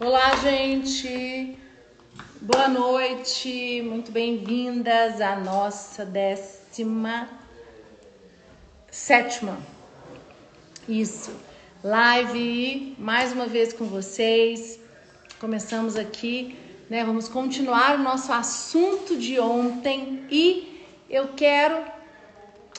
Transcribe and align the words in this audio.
Olá, 0.00 0.36
gente. 0.36 1.58
Boa 2.40 2.68
noite. 2.68 3.82
Muito 3.82 4.12
bem-vindas 4.12 5.20
à 5.20 5.34
nossa 5.34 6.04
décima 6.04 7.28
sétima. 8.92 9.58
Isso. 10.88 11.32
Live 11.82 12.94
mais 12.96 13.32
uma 13.32 13.46
vez 13.46 13.72
com 13.72 13.86
vocês. 13.86 14.78
Começamos 15.40 15.96
aqui, 15.96 16.56
né? 16.88 17.04
Vamos 17.04 17.28
continuar 17.28 17.98
o 17.98 18.02
nosso 18.02 18.32
assunto 18.32 19.16
de 19.16 19.40
ontem 19.40 20.24
e 20.30 20.80
eu 21.10 21.30
quero 21.34 21.84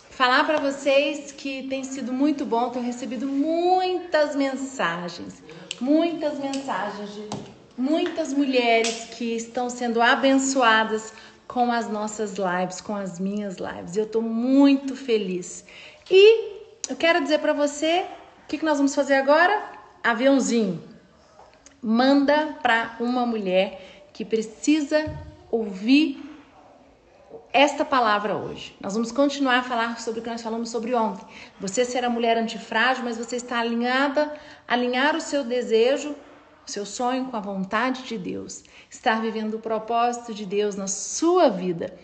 falar 0.09 0.45
para 0.45 0.57
vocês 0.57 1.33
que 1.33 1.67
tem 1.67 1.83
sido 1.83 2.13
muito 2.13 2.45
bom, 2.45 2.69
tenho 2.69 2.85
recebido 2.85 3.27
muitas 3.27 4.37
mensagens 4.37 5.43
muitas 5.81 6.37
mensagens 6.39 7.13
de 7.13 7.29
muitas 7.77 8.33
mulheres 8.33 9.05
que 9.15 9.35
estão 9.35 9.69
sendo 9.69 10.01
abençoadas 10.01 11.13
com 11.47 11.71
as 11.71 11.89
nossas 11.89 12.35
lives, 12.35 12.81
com 12.81 12.95
as 12.95 13.19
minhas 13.19 13.57
lives. 13.57 13.95
Eu 13.95 14.03
estou 14.03 14.21
muito 14.21 14.95
feliz. 14.95 15.65
E 16.11 16.59
eu 16.89 16.95
quero 16.95 17.21
dizer 17.23 17.39
para 17.39 17.53
você 17.53 18.05
o 18.43 18.47
que, 18.47 18.57
que 18.57 18.65
nós 18.65 18.77
vamos 18.77 18.93
fazer 18.93 19.15
agora? 19.15 19.63
Aviãozinho. 20.03 20.83
Manda 21.81 22.57
para 22.61 22.97
uma 22.99 23.25
mulher 23.25 24.09
que 24.11 24.25
precisa 24.25 25.05
ouvir 25.49 26.28
esta 27.51 27.83
palavra 27.83 28.35
hoje. 28.35 28.75
Nós 28.79 28.93
vamos 28.93 29.11
continuar 29.11 29.59
a 29.59 29.63
falar 29.63 29.99
sobre 29.99 30.19
o 30.19 30.23
que 30.23 30.29
nós 30.29 30.41
falamos 30.41 30.69
sobre 30.69 30.93
ontem. 30.93 31.25
Você 31.59 31.83
será 31.83 32.09
mulher 32.09 32.37
antifrágil, 32.37 33.03
mas 33.03 33.17
você 33.17 33.35
está 33.35 33.59
alinhada, 33.59 34.33
alinhar 34.67 35.15
o 35.15 35.21
seu 35.21 35.43
desejo, 35.43 36.15
o 36.67 36.71
seu 36.71 36.85
sonho 36.85 37.25
com 37.25 37.37
a 37.37 37.39
vontade 37.39 38.03
de 38.03 38.17
Deus, 38.17 38.63
estar 38.89 39.21
vivendo 39.21 39.55
o 39.55 39.59
propósito 39.59 40.33
de 40.33 40.45
Deus 40.45 40.75
na 40.75 40.87
sua 40.87 41.49
vida. 41.49 41.97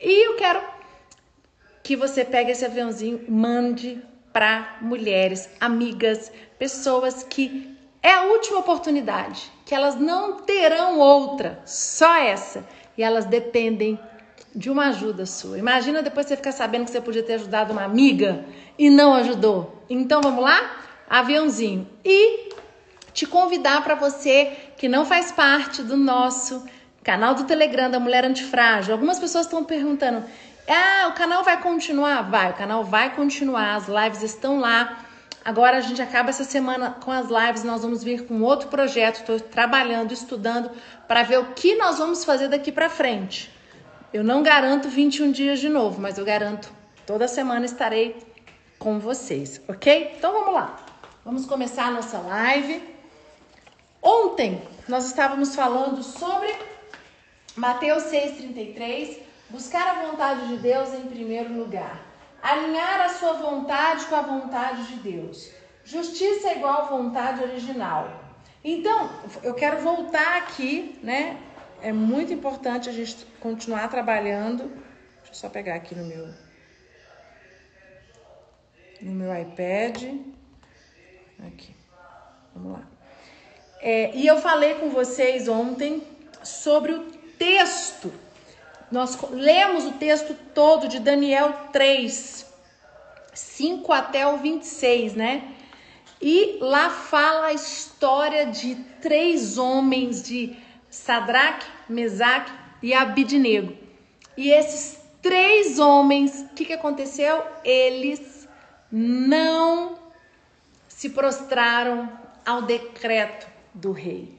E 0.00 0.28
eu 0.28 0.36
quero 0.36 0.62
que 1.82 1.96
você 1.96 2.24
pegue 2.24 2.50
esse 2.50 2.64
aviãozinho, 2.64 3.24
mande 3.28 4.02
para 4.32 4.78
mulheres, 4.80 5.48
amigas, 5.60 6.30
pessoas 6.58 7.22
que 7.22 7.76
é 8.02 8.12
a 8.12 8.24
última 8.24 8.58
oportunidade, 8.58 9.50
que 9.64 9.74
elas 9.74 9.94
não 9.94 10.40
terão 10.40 10.98
outra, 10.98 11.60
só 11.64 12.16
essa, 12.16 12.66
e 12.96 13.02
elas 13.02 13.24
dependem 13.24 13.98
de 14.54 14.70
uma 14.70 14.88
ajuda 14.88 15.24
sua. 15.24 15.58
Imagina 15.58 16.02
depois 16.02 16.26
você 16.26 16.36
ficar 16.36 16.52
sabendo 16.52 16.84
que 16.84 16.90
você 16.90 17.00
podia 17.00 17.22
ter 17.22 17.34
ajudado 17.34 17.72
uma 17.72 17.84
amiga 17.84 18.44
e 18.78 18.90
não 18.90 19.14
ajudou. 19.14 19.82
Então 19.88 20.20
vamos 20.20 20.42
lá? 20.42 20.76
Aviãozinho. 21.08 21.88
E 22.04 22.50
te 23.12 23.26
convidar 23.26 23.82
para 23.82 23.94
você 23.94 24.52
que 24.76 24.88
não 24.88 25.04
faz 25.04 25.32
parte 25.32 25.82
do 25.82 25.96
nosso 25.96 26.64
canal 27.02 27.34
do 27.34 27.44
Telegram 27.44 27.90
da 27.90 27.98
Mulher 27.98 28.24
Antifrágil. 28.24 28.92
Algumas 28.92 29.18
pessoas 29.18 29.46
estão 29.46 29.64
perguntando: 29.64 30.24
"Ah, 30.68 31.08
o 31.08 31.12
canal 31.12 31.42
vai 31.42 31.60
continuar?" 31.60 32.22
Vai, 32.22 32.50
o 32.50 32.54
canal 32.54 32.84
vai 32.84 33.14
continuar. 33.14 33.76
As 33.76 33.88
lives 33.88 34.22
estão 34.22 34.60
lá. 34.60 35.04
Agora 35.44 35.78
a 35.78 35.80
gente 35.80 36.00
acaba 36.00 36.30
essa 36.30 36.44
semana 36.44 36.96
com 37.02 37.10
as 37.10 37.26
lives, 37.28 37.64
nós 37.64 37.82
vamos 37.82 38.04
vir 38.04 38.26
com 38.26 38.42
outro 38.42 38.68
projeto. 38.68 39.16
Estou 39.16 39.40
trabalhando, 39.40 40.12
estudando 40.12 40.70
para 41.08 41.24
ver 41.24 41.40
o 41.40 41.46
que 41.46 41.74
nós 41.74 41.98
vamos 41.98 42.24
fazer 42.24 42.48
daqui 42.48 42.70
para 42.70 42.88
frente. 42.88 43.50
Eu 44.12 44.22
não 44.22 44.42
garanto 44.42 44.90
21 44.90 45.32
dias 45.32 45.58
de 45.58 45.70
novo, 45.70 45.98
mas 45.98 46.18
eu 46.18 46.24
garanto 46.24 46.70
toda 47.06 47.26
semana 47.26 47.64
estarei 47.64 48.14
com 48.78 48.98
vocês, 48.98 49.58
ok? 49.66 50.12
Então 50.18 50.34
vamos 50.34 50.52
lá. 50.52 50.76
Vamos 51.24 51.46
começar 51.46 51.86
a 51.86 51.90
nossa 51.92 52.18
live. 52.18 52.82
Ontem 54.02 54.60
nós 54.86 55.06
estávamos 55.06 55.54
falando 55.54 56.02
sobre 56.02 56.54
Mateus 57.56 58.02
6,33, 58.04 59.16
buscar 59.48 59.86
a 59.88 60.02
vontade 60.06 60.48
de 60.48 60.56
Deus 60.58 60.92
em 60.92 61.06
primeiro 61.06 61.54
lugar, 61.54 61.98
alinhar 62.42 63.00
a 63.00 63.08
sua 63.08 63.32
vontade 63.32 64.04
com 64.06 64.16
a 64.16 64.22
vontade 64.22 64.88
de 64.88 64.96
Deus. 64.96 65.50
Justiça 65.84 66.48
é 66.48 66.58
igual 66.58 66.86
vontade 66.86 67.42
original. 67.42 68.10
Então, 68.62 69.08
eu 69.42 69.54
quero 69.54 69.80
voltar 69.80 70.36
aqui, 70.36 70.98
né, 71.02 71.38
é 71.82 71.92
muito 71.92 72.32
importante 72.32 72.88
a 72.88 72.92
gente 72.92 73.26
continuar 73.40 73.88
trabalhando. 73.88 74.68
Deixa 75.18 75.30
eu 75.30 75.34
só 75.34 75.48
pegar 75.48 75.74
aqui 75.74 75.94
no 75.94 76.04
meu 76.04 76.28
no 79.00 79.12
meu 79.12 79.36
iPad. 79.36 80.04
Aqui. 81.46 81.74
Vamos 82.54 82.72
lá. 82.72 82.86
É, 83.80 84.14
e 84.14 84.24
eu 84.26 84.38
falei 84.38 84.74
com 84.74 84.90
vocês 84.90 85.48
ontem 85.48 86.06
sobre 86.44 86.92
o 86.92 87.10
texto. 87.36 88.12
Nós 88.90 89.18
lemos 89.30 89.84
o 89.84 89.92
texto 89.92 90.36
todo 90.54 90.86
de 90.86 91.00
Daniel 91.00 91.52
3, 91.72 92.46
5 93.34 93.92
até 93.92 94.24
o 94.26 94.36
26, 94.36 95.14
né? 95.14 95.52
E 96.20 96.58
lá 96.60 96.90
fala 96.90 97.46
a 97.46 97.52
história 97.52 98.46
de 98.46 98.76
três 99.00 99.58
homens 99.58 100.22
de 100.22 100.56
Sadraque, 100.92 101.66
Mesaque 101.88 102.52
e 102.82 102.92
Abidnego. 102.92 103.74
E 104.36 104.50
esses 104.50 105.00
três 105.22 105.78
homens, 105.78 106.42
o 106.42 106.54
que, 106.54 106.66
que 106.66 106.72
aconteceu? 106.74 107.42
Eles 107.64 108.46
não 108.90 109.98
se 110.86 111.08
prostraram 111.08 112.12
ao 112.44 112.62
decreto 112.62 113.48
do 113.72 113.90
rei. 113.90 114.36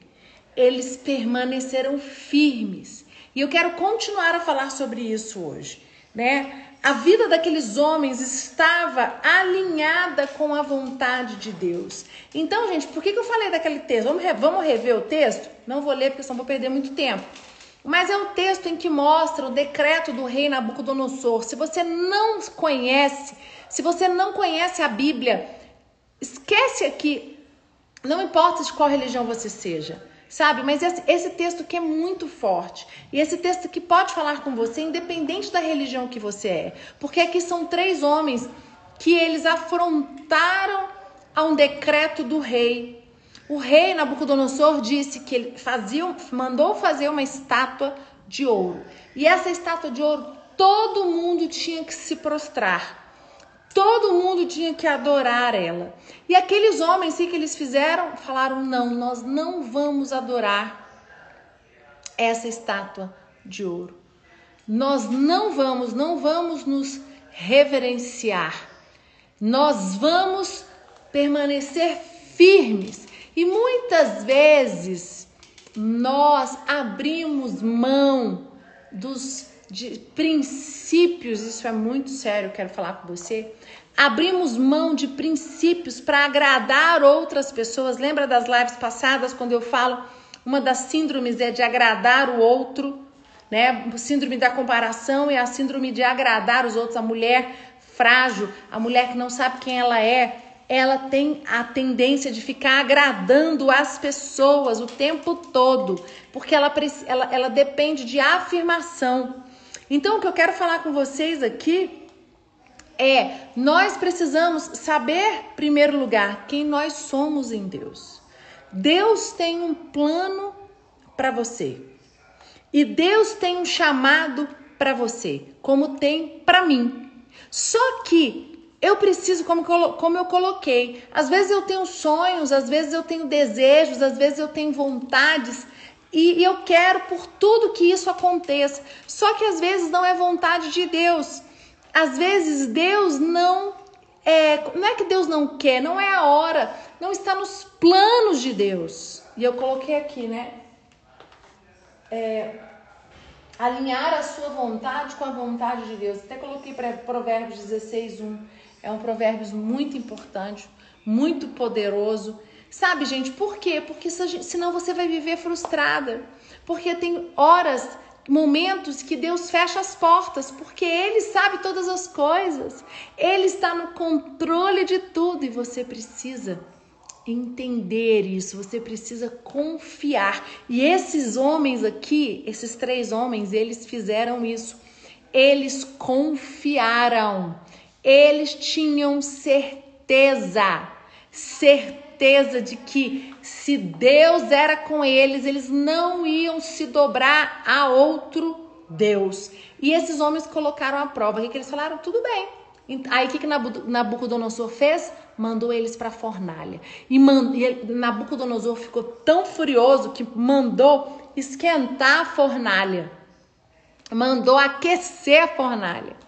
Eles 0.56 0.96
permaneceram 0.96 1.98
firmes. 1.98 3.04
E 3.34 3.40
eu 3.40 3.48
quero 3.48 3.72
continuar 3.72 4.36
a 4.36 4.40
falar 4.40 4.70
sobre 4.70 5.00
isso 5.00 5.40
hoje, 5.40 5.82
né? 6.14 6.68
A 6.84 6.92
vida 6.92 7.28
daqueles 7.28 7.78
homens 7.78 8.20
estava 8.20 9.18
alinhada 9.22 10.26
com 10.26 10.54
a 10.54 10.60
vontade 10.60 11.36
de 11.36 11.50
Deus. 11.50 12.04
Então, 12.34 12.68
gente, 12.68 12.88
por 12.88 13.02
que, 13.02 13.10
que 13.10 13.18
eu 13.18 13.24
falei 13.24 13.50
daquele 13.50 13.78
texto? 13.78 14.08
Vamos, 14.08 14.22
re 14.22 14.34
vamos 14.34 14.62
rever 14.62 14.94
o 14.94 15.00
texto? 15.00 15.48
Não 15.66 15.80
vou 15.80 15.94
ler 15.94 16.10
porque 16.10 16.22
senão 16.22 16.36
vou 16.36 16.44
perder 16.44 16.68
muito 16.68 16.92
tempo. 16.92 17.24
Mas 17.82 18.10
é 18.10 18.16
o 18.18 18.26
texto 18.34 18.66
em 18.66 18.76
que 18.76 18.90
mostra 18.90 19.46
o 19.46 19.50
decreto 19.50 20.12
do 20.12 20.26
rei 20.26 20.50
Nabucodonosor. 20.50 21.42
Se 21.42 21.56
você 21.56 21.82
não 21.82 22.42
conhece, 22.42 23.34
se 23.66 23.80
você 23.80 24.06
não 24.06 24.34
conhece 24.34 24.82
a 24.82 24.88
Bíblia, 24.88 25.48
esquece 26.20 26.84
aqui, 26.84 27.38
não 28.02 28.20
importa 28.20 28.62
de 28.62 28.70
qual 28.74 28.90
religião 28.90 29.24
você 29.24 29.48
seja 29.48 30.02
sabe? 30.34 30.64
Mas 30.64 30.82
esse, 31.06 31.30
texto 31.30 31.62
que 31.62 31.76
é 31.76 31.80
muito 31.80 32.26
forte 32.26 32.84
e 33.12 33.20
esse 33.20 33.36
texto 33.36 33.68
que 33.68 33.80
pode 33.80 34.12
falar 34.12 34.42
com 34.42 34.52
você, 34.56 34.80
independente 34.80 35.52
da 35.52 35.60
religião 35.60 36.08
que 36.08 36.18
você 36.18 36.48
é, 36.48 36.72
porque 36.98 37.20
aqui 37.20 37.40
são 37.40 37.66
três 37.66 38.02
homens 38.02 38.48
que 38.98 39.14
eles 39.14 39.46
afrontaram 39.46 40.88
a 41.36 41.44
um 41.44 41.54
decreto 41.54 42.24
do 42.24 42.40
rei. 42.40 43.08
O 43.48 43.58
rei 43.58 43.94
Nabucodonosor 43.94 44.80
disse 44.80 45.20
que 45.20 45.36
ele 45.36 45.56
fazia, 45.56 46.04
mandou 46.32 46.74
fazer 46.74 47.08
uma 47.08 47.22
estátua 47.22 47.94
de 48.26 48.44
ouro 48.44 48.82
e 49.14 49.28
essa 49.28 49.50
estátua 49.50 49.92
de 49.92 50.02
ouro 50.02 50.26
todo 50.56 51.04
mundo 51.04 51.46
tinha 51.46 51.84
que 51.84 51.94
se 51.94 52.16
prostrar. 52.16 53.03
Todo 53.74 54.14
mundo 54.14 54.46
tinha 54.46 54.72
que 54.72 54.86
adorar 54.86 55.52
ela. 55.52 55.92
E 56.28 56.36
aqueles 56.36 56.80
homens, 56.80 57.14
o 57.14 57.16
que 57.16 57.34
eles 57.34 57.56
fizeram? 57.56 58.16
Falaram: 58.16 58.64
não, 58.64 58.88
nós 58.90 59.22
não 59.22 59.64
vamos 59.64 60.12
adorar 60.12 60.88
essa 62.16 62.46
estátua 62.46 63.12
de 63.44 63.64
ouro. 63.64 63.98
Nós 64.66 65.10
não 65.10 65.52
vamos, 65.52 65.92
não 65.92 66.18
vamos 66.18 66.64
nos 66.64 67.00
reverenciar. 67.30 68.54
Nós 69.40 69.96
vamos 69.96 70.64
permanecer 71.10 71.98
firmes. 72.36 73.06
E 73.36 73.44
muitas 73.44 74.24
vezes 74.24 75.26
nós 75.76 76.56
abrimos 76.68 77.60
mão 77.60 78.46
dos 78.92 79.53
de 79.74 79.98
princípios, 80.14 81.40
isso 81.40 81.66
é 81.66 81.72
muito 81.72 82.08
sério, 82.08 82.52
quero 82.52 82.68
falar 82.68 82.92
com 83.00 83.08
você. 83.08 83.52
Abrimos 83.96 84.56
mão 84.56 84.94
de 84.94 85.08
princípios 85.08 86.00
para 86.00 86.24
agradar 86.24 87.02
outras 87.02 87.50
pessoas. 87.50 87.98
Lembra 87.98 88.24
das 88.24 88.46
lives 88.46 88.76
passadas 88.76 89.34
quando 89.34 89.50
eu 89.50 89.60
falo 89.60 90.04
uma 90.46 90.60
das 90.60 90.78
síndromes 90.78 91.40
é 91.40 91.50
de 91.50 91.60
agradar 91.60 92.30
o 92.30 92.38
outro, 92.38 93.04
né? 93.50 93.90
Síndrome 93.96 94.36
da 94.36 94.50
comparação 94.50 95.28
e 95.28 95.36
a 95.36 95.44
síndrome 95.44 95.90
de 95.90 96.04
agradar 96.04 96.64
os 96.64 96.76
outros, 96.76 96.96
a 96.96 97.02
mulher 97.02 97.50
frágil, 97.80 98.48
a 98.70 98.78
mulher 98.78 99.08
que 99.08 99.18
não 99.18 99.28
sabe 99.28 99.58
quem 99.58 99.80
ela 99.80 100.00
é, 100.00 100.36
ela 100.68 100.98
tem 100.98 101.42
a 101.48 101.64
tendência 101.64 102.30
de 102.30 102.40
ficar 102.40 102.78
agradando 102.78 103.70
as 103.72 103.98
pessoas 103.98 104.80
o 104.80 104.86
tempo 104.86 105.34
todo, 105.34 106.04
porque 106.32 106.54
ela, 106.54 106.72
ela, 107.06 107.28
ela 107.32 107.48
depende 107.50 108.04
de 108.04 108.20
afirmação. 108.20 109.43
Então, 109.88 110.16
o 110.16 110.20
que 110.20 110.26
eu 110.26 110.32
quero 110.32 110.52
falar 110.52 110.82
com 110.82 110.92
vocês 110.92 111.42
aqui 111.42 112.06
é: 112.98 113.48
nós 113.56 113.96
precisamos 113.96 114.62
saber, 114.74 115.40
em 115.52 115.56
primeiro 115.56 115.98
lugar, 115.98 116.46
quem 116.46 116.64
nós 116.64 116.92
somos 116.94 117.52
em 117.52 117.66
Deus. 117.66 118.22
Deus 118.72 119.32
tem 119.32 119.62
um 119.62 119.74
plano 119.74 120.54
para 121.16 121.30
você. 121.30 121.80
E 122.72 122.84
Deus 122.84 123.34
tem 123.34 123.58
um 123.58 123.64
chamado 123.64 124.48
para 124.78 124.92
você, 124.92 125.42
como 125.62 125.96
tem 125.96 126.42
para 126.44 126.64
mim. 126.66 127.10
Só 127.50 128.02
que 128.02 128.54
eu 128.82 128.96
preciso, 128.96 129.44
como, 129.44 129.64
como 129.64 130.18
eu 130.18 130.24
coloquei, 130.24 131.02
às 131.12 131.28
vezes 131.28 131.50
eu 131.50 131.62
tenho 131.62 131.86
sonhos, 131.86 132.52
às 132.52 132.68
vezes 132.68 132.92
eu 132.92 133.02
tenho 133.02 133.26
desejos, 133.26 134.02
às 134.02 134.18
vezes 134.18 134.38
eu 134.38 134.48
tenho 134.48 134.72
vontades, 134.72 135.66
e, 136.14 136.44
eu 136.44 136.62
quero 136.62 137.00
por 137.02 137.26
tudo 137.26 137.72
que 137.72 137.90
isso 137.90 138.08
aconteça. 138.08 138.82
Só 139.06 139.34
que 139.34 139.44
às 139.44 139.58
vezes 139.58 139.90
não 139.90 140.04
é 140.04 140.14
vontade 140.14 140.70
de 140.70 140.86
Deus. 140.86 141.42
Às 141.92 142.16
vezes 142.16 142.68
Deus 142.68 143.18
não 143.18 143.74
é, 144.24 144.62
não 144.74 144.86
é 144.86 144.94
que 144.94 145.04
Deus 145.04 145.26
não 145.26 145.58
quer, 145.58 145.82
não 145.82 146.00
é 146.00 146.08
a 146.14 146.24
hora, 146.24 146.74
não 146.98 147.12
está 147.12 147.34
nos 147.34 147.64
planos 147.78 148.40
de 148.40 148.52
Deus. 148.52 149.22
E 149.36 149.44
eu 149.44 149.54
coloquei 149.54 149.96
aqui, 149.96 150.26
né? 150.26 150.54
É, 152.10 152.54
alinhar 153.58 154.14
a 154.14 154.22
sua 154.22 154.48
vontade 154.48 155.16
com 155.16 155.24
a 155.24 155.30
vontade 155.30 155.88
de 155.88 155.96
Deus. 155.96 156.18
Até 156.18 156.36
coloquei 156.36 156.72
para 156.72 156.92
Provérbios 156.92 157.58
16, 157.58 158.20
1. 158.20 158.38
É 158.82 158.90
um 158.90 158.98
provérbio 158.98 159.46
muito 159.56 159.96
importante, 159.96 160.68
muito 161.04 161.48
poderoso. 161.48 162.40
Sabe, 162.74 163.04
gente, 163.04 163.30
por 163.30 163.58
quê? 163.58 163.80
Porque 163.80 164.10
senão 164.10 164.72
você 164.72 164.92
vai 164.92 165.06
viver 165.06 165.36
frustrada. 165.36 166.24
Porque 166.66 166.92
tem 166.96 167.30
horas, 167.36 167.88
momentos 168.28 169.00
que 169.00 169.14
Deus 169.14 169.48
fecha 169.48 169.78
as 169.78 169.94
portas, 169.94 170.50
porque 170.50 170.84
Ele 170.84 171.20
sabe 171.20 171.58
todas 171.58 171.88
as 171.88 172.08
coisas. 172.08 172.84
Ele 173.16 173.44
está 173.44 173.76
no 173.76 173.92
controle 173.92 174.84
de 174.84 174.98
tudo 174.98 175.44
e 175.44 175.50
você 175.50 175.84
precisa 175.84 176.58
entender 177.24 178.22
isso, 178.22 178.56
você 178.56 178.80
precisa 178.80 179.30
confiar. 179.30 180.44
E 180.68 180.84
esses 180.84 181.36
homens 181.36 181.84
aqui, 181.84 182.42
esses 182.44 182.74
três 182.74 183.12
homens, 183.12 183.52
eles 183.52 183.86
fizeram 183.86 184.44
isso. 184.44 184.76
Eles 185.32 185.84
confiaram. 185.84 187.56
Eles 188.02 188.52
tinham 188.52 189.22
certeza, 189.22 190.88
certeza 191.30 192.03
certeza 192.14 192.62
de 192.62 192.76
que 192.76 193.34
se 193.42 193.76
Deus 193.76 194.50
era 194.50 194.76
com 194.76 195.04
eles, 195.04 195.44
eles 195.44 195.68
não 195.68 196.26
iam 196.26 196.60
se 196.60 196.86
dobrar 196.86 197.62
a 197.66 197.88
outro 197.88 198.56
Deus. 198.88 199.50
E 199.80 199.92
esses 199.92 200.20
homens 200.20 200.46
colocaram 200.46 200.98
a 200.98 201.06
prova. 201.06 201.40
O 201.40 201.48
que, 201.48 201.56
eles 201.56 201.70
falaram? 201.70 201.98
Tudo 201.98 202.22
bem. 202.22 202.48
Aí 203.10 203.26
o 203.26 203.30
que, 203.30 203.38
que 203.38 203.46
Nabucodonosor 203.46 204.68
fez? 204.68 205.12
Mandou 205.36 205.72
eles 205.72 205.96
para 205.96 206.08
a 206.08 206.12
fornalha. 206.12 206.80
E, 207.10 207.18
mand... 207.18 207.54
e 207.54 207.92
Nabucodonosor 207.92 208.76
ficou 208.76 209.02
tão 209.02 209.44
furioso 209.44 210.10
que 210.10 210.26
mandou 210.34 211.32
esquentar 211.36 212.20
a 212.20 212.24
fornalha. 212.24 213.10
Mandou 214.12 214.56
aquecer 214.56 215.42
a 215.42 215.48
fornalha 215.48 216.23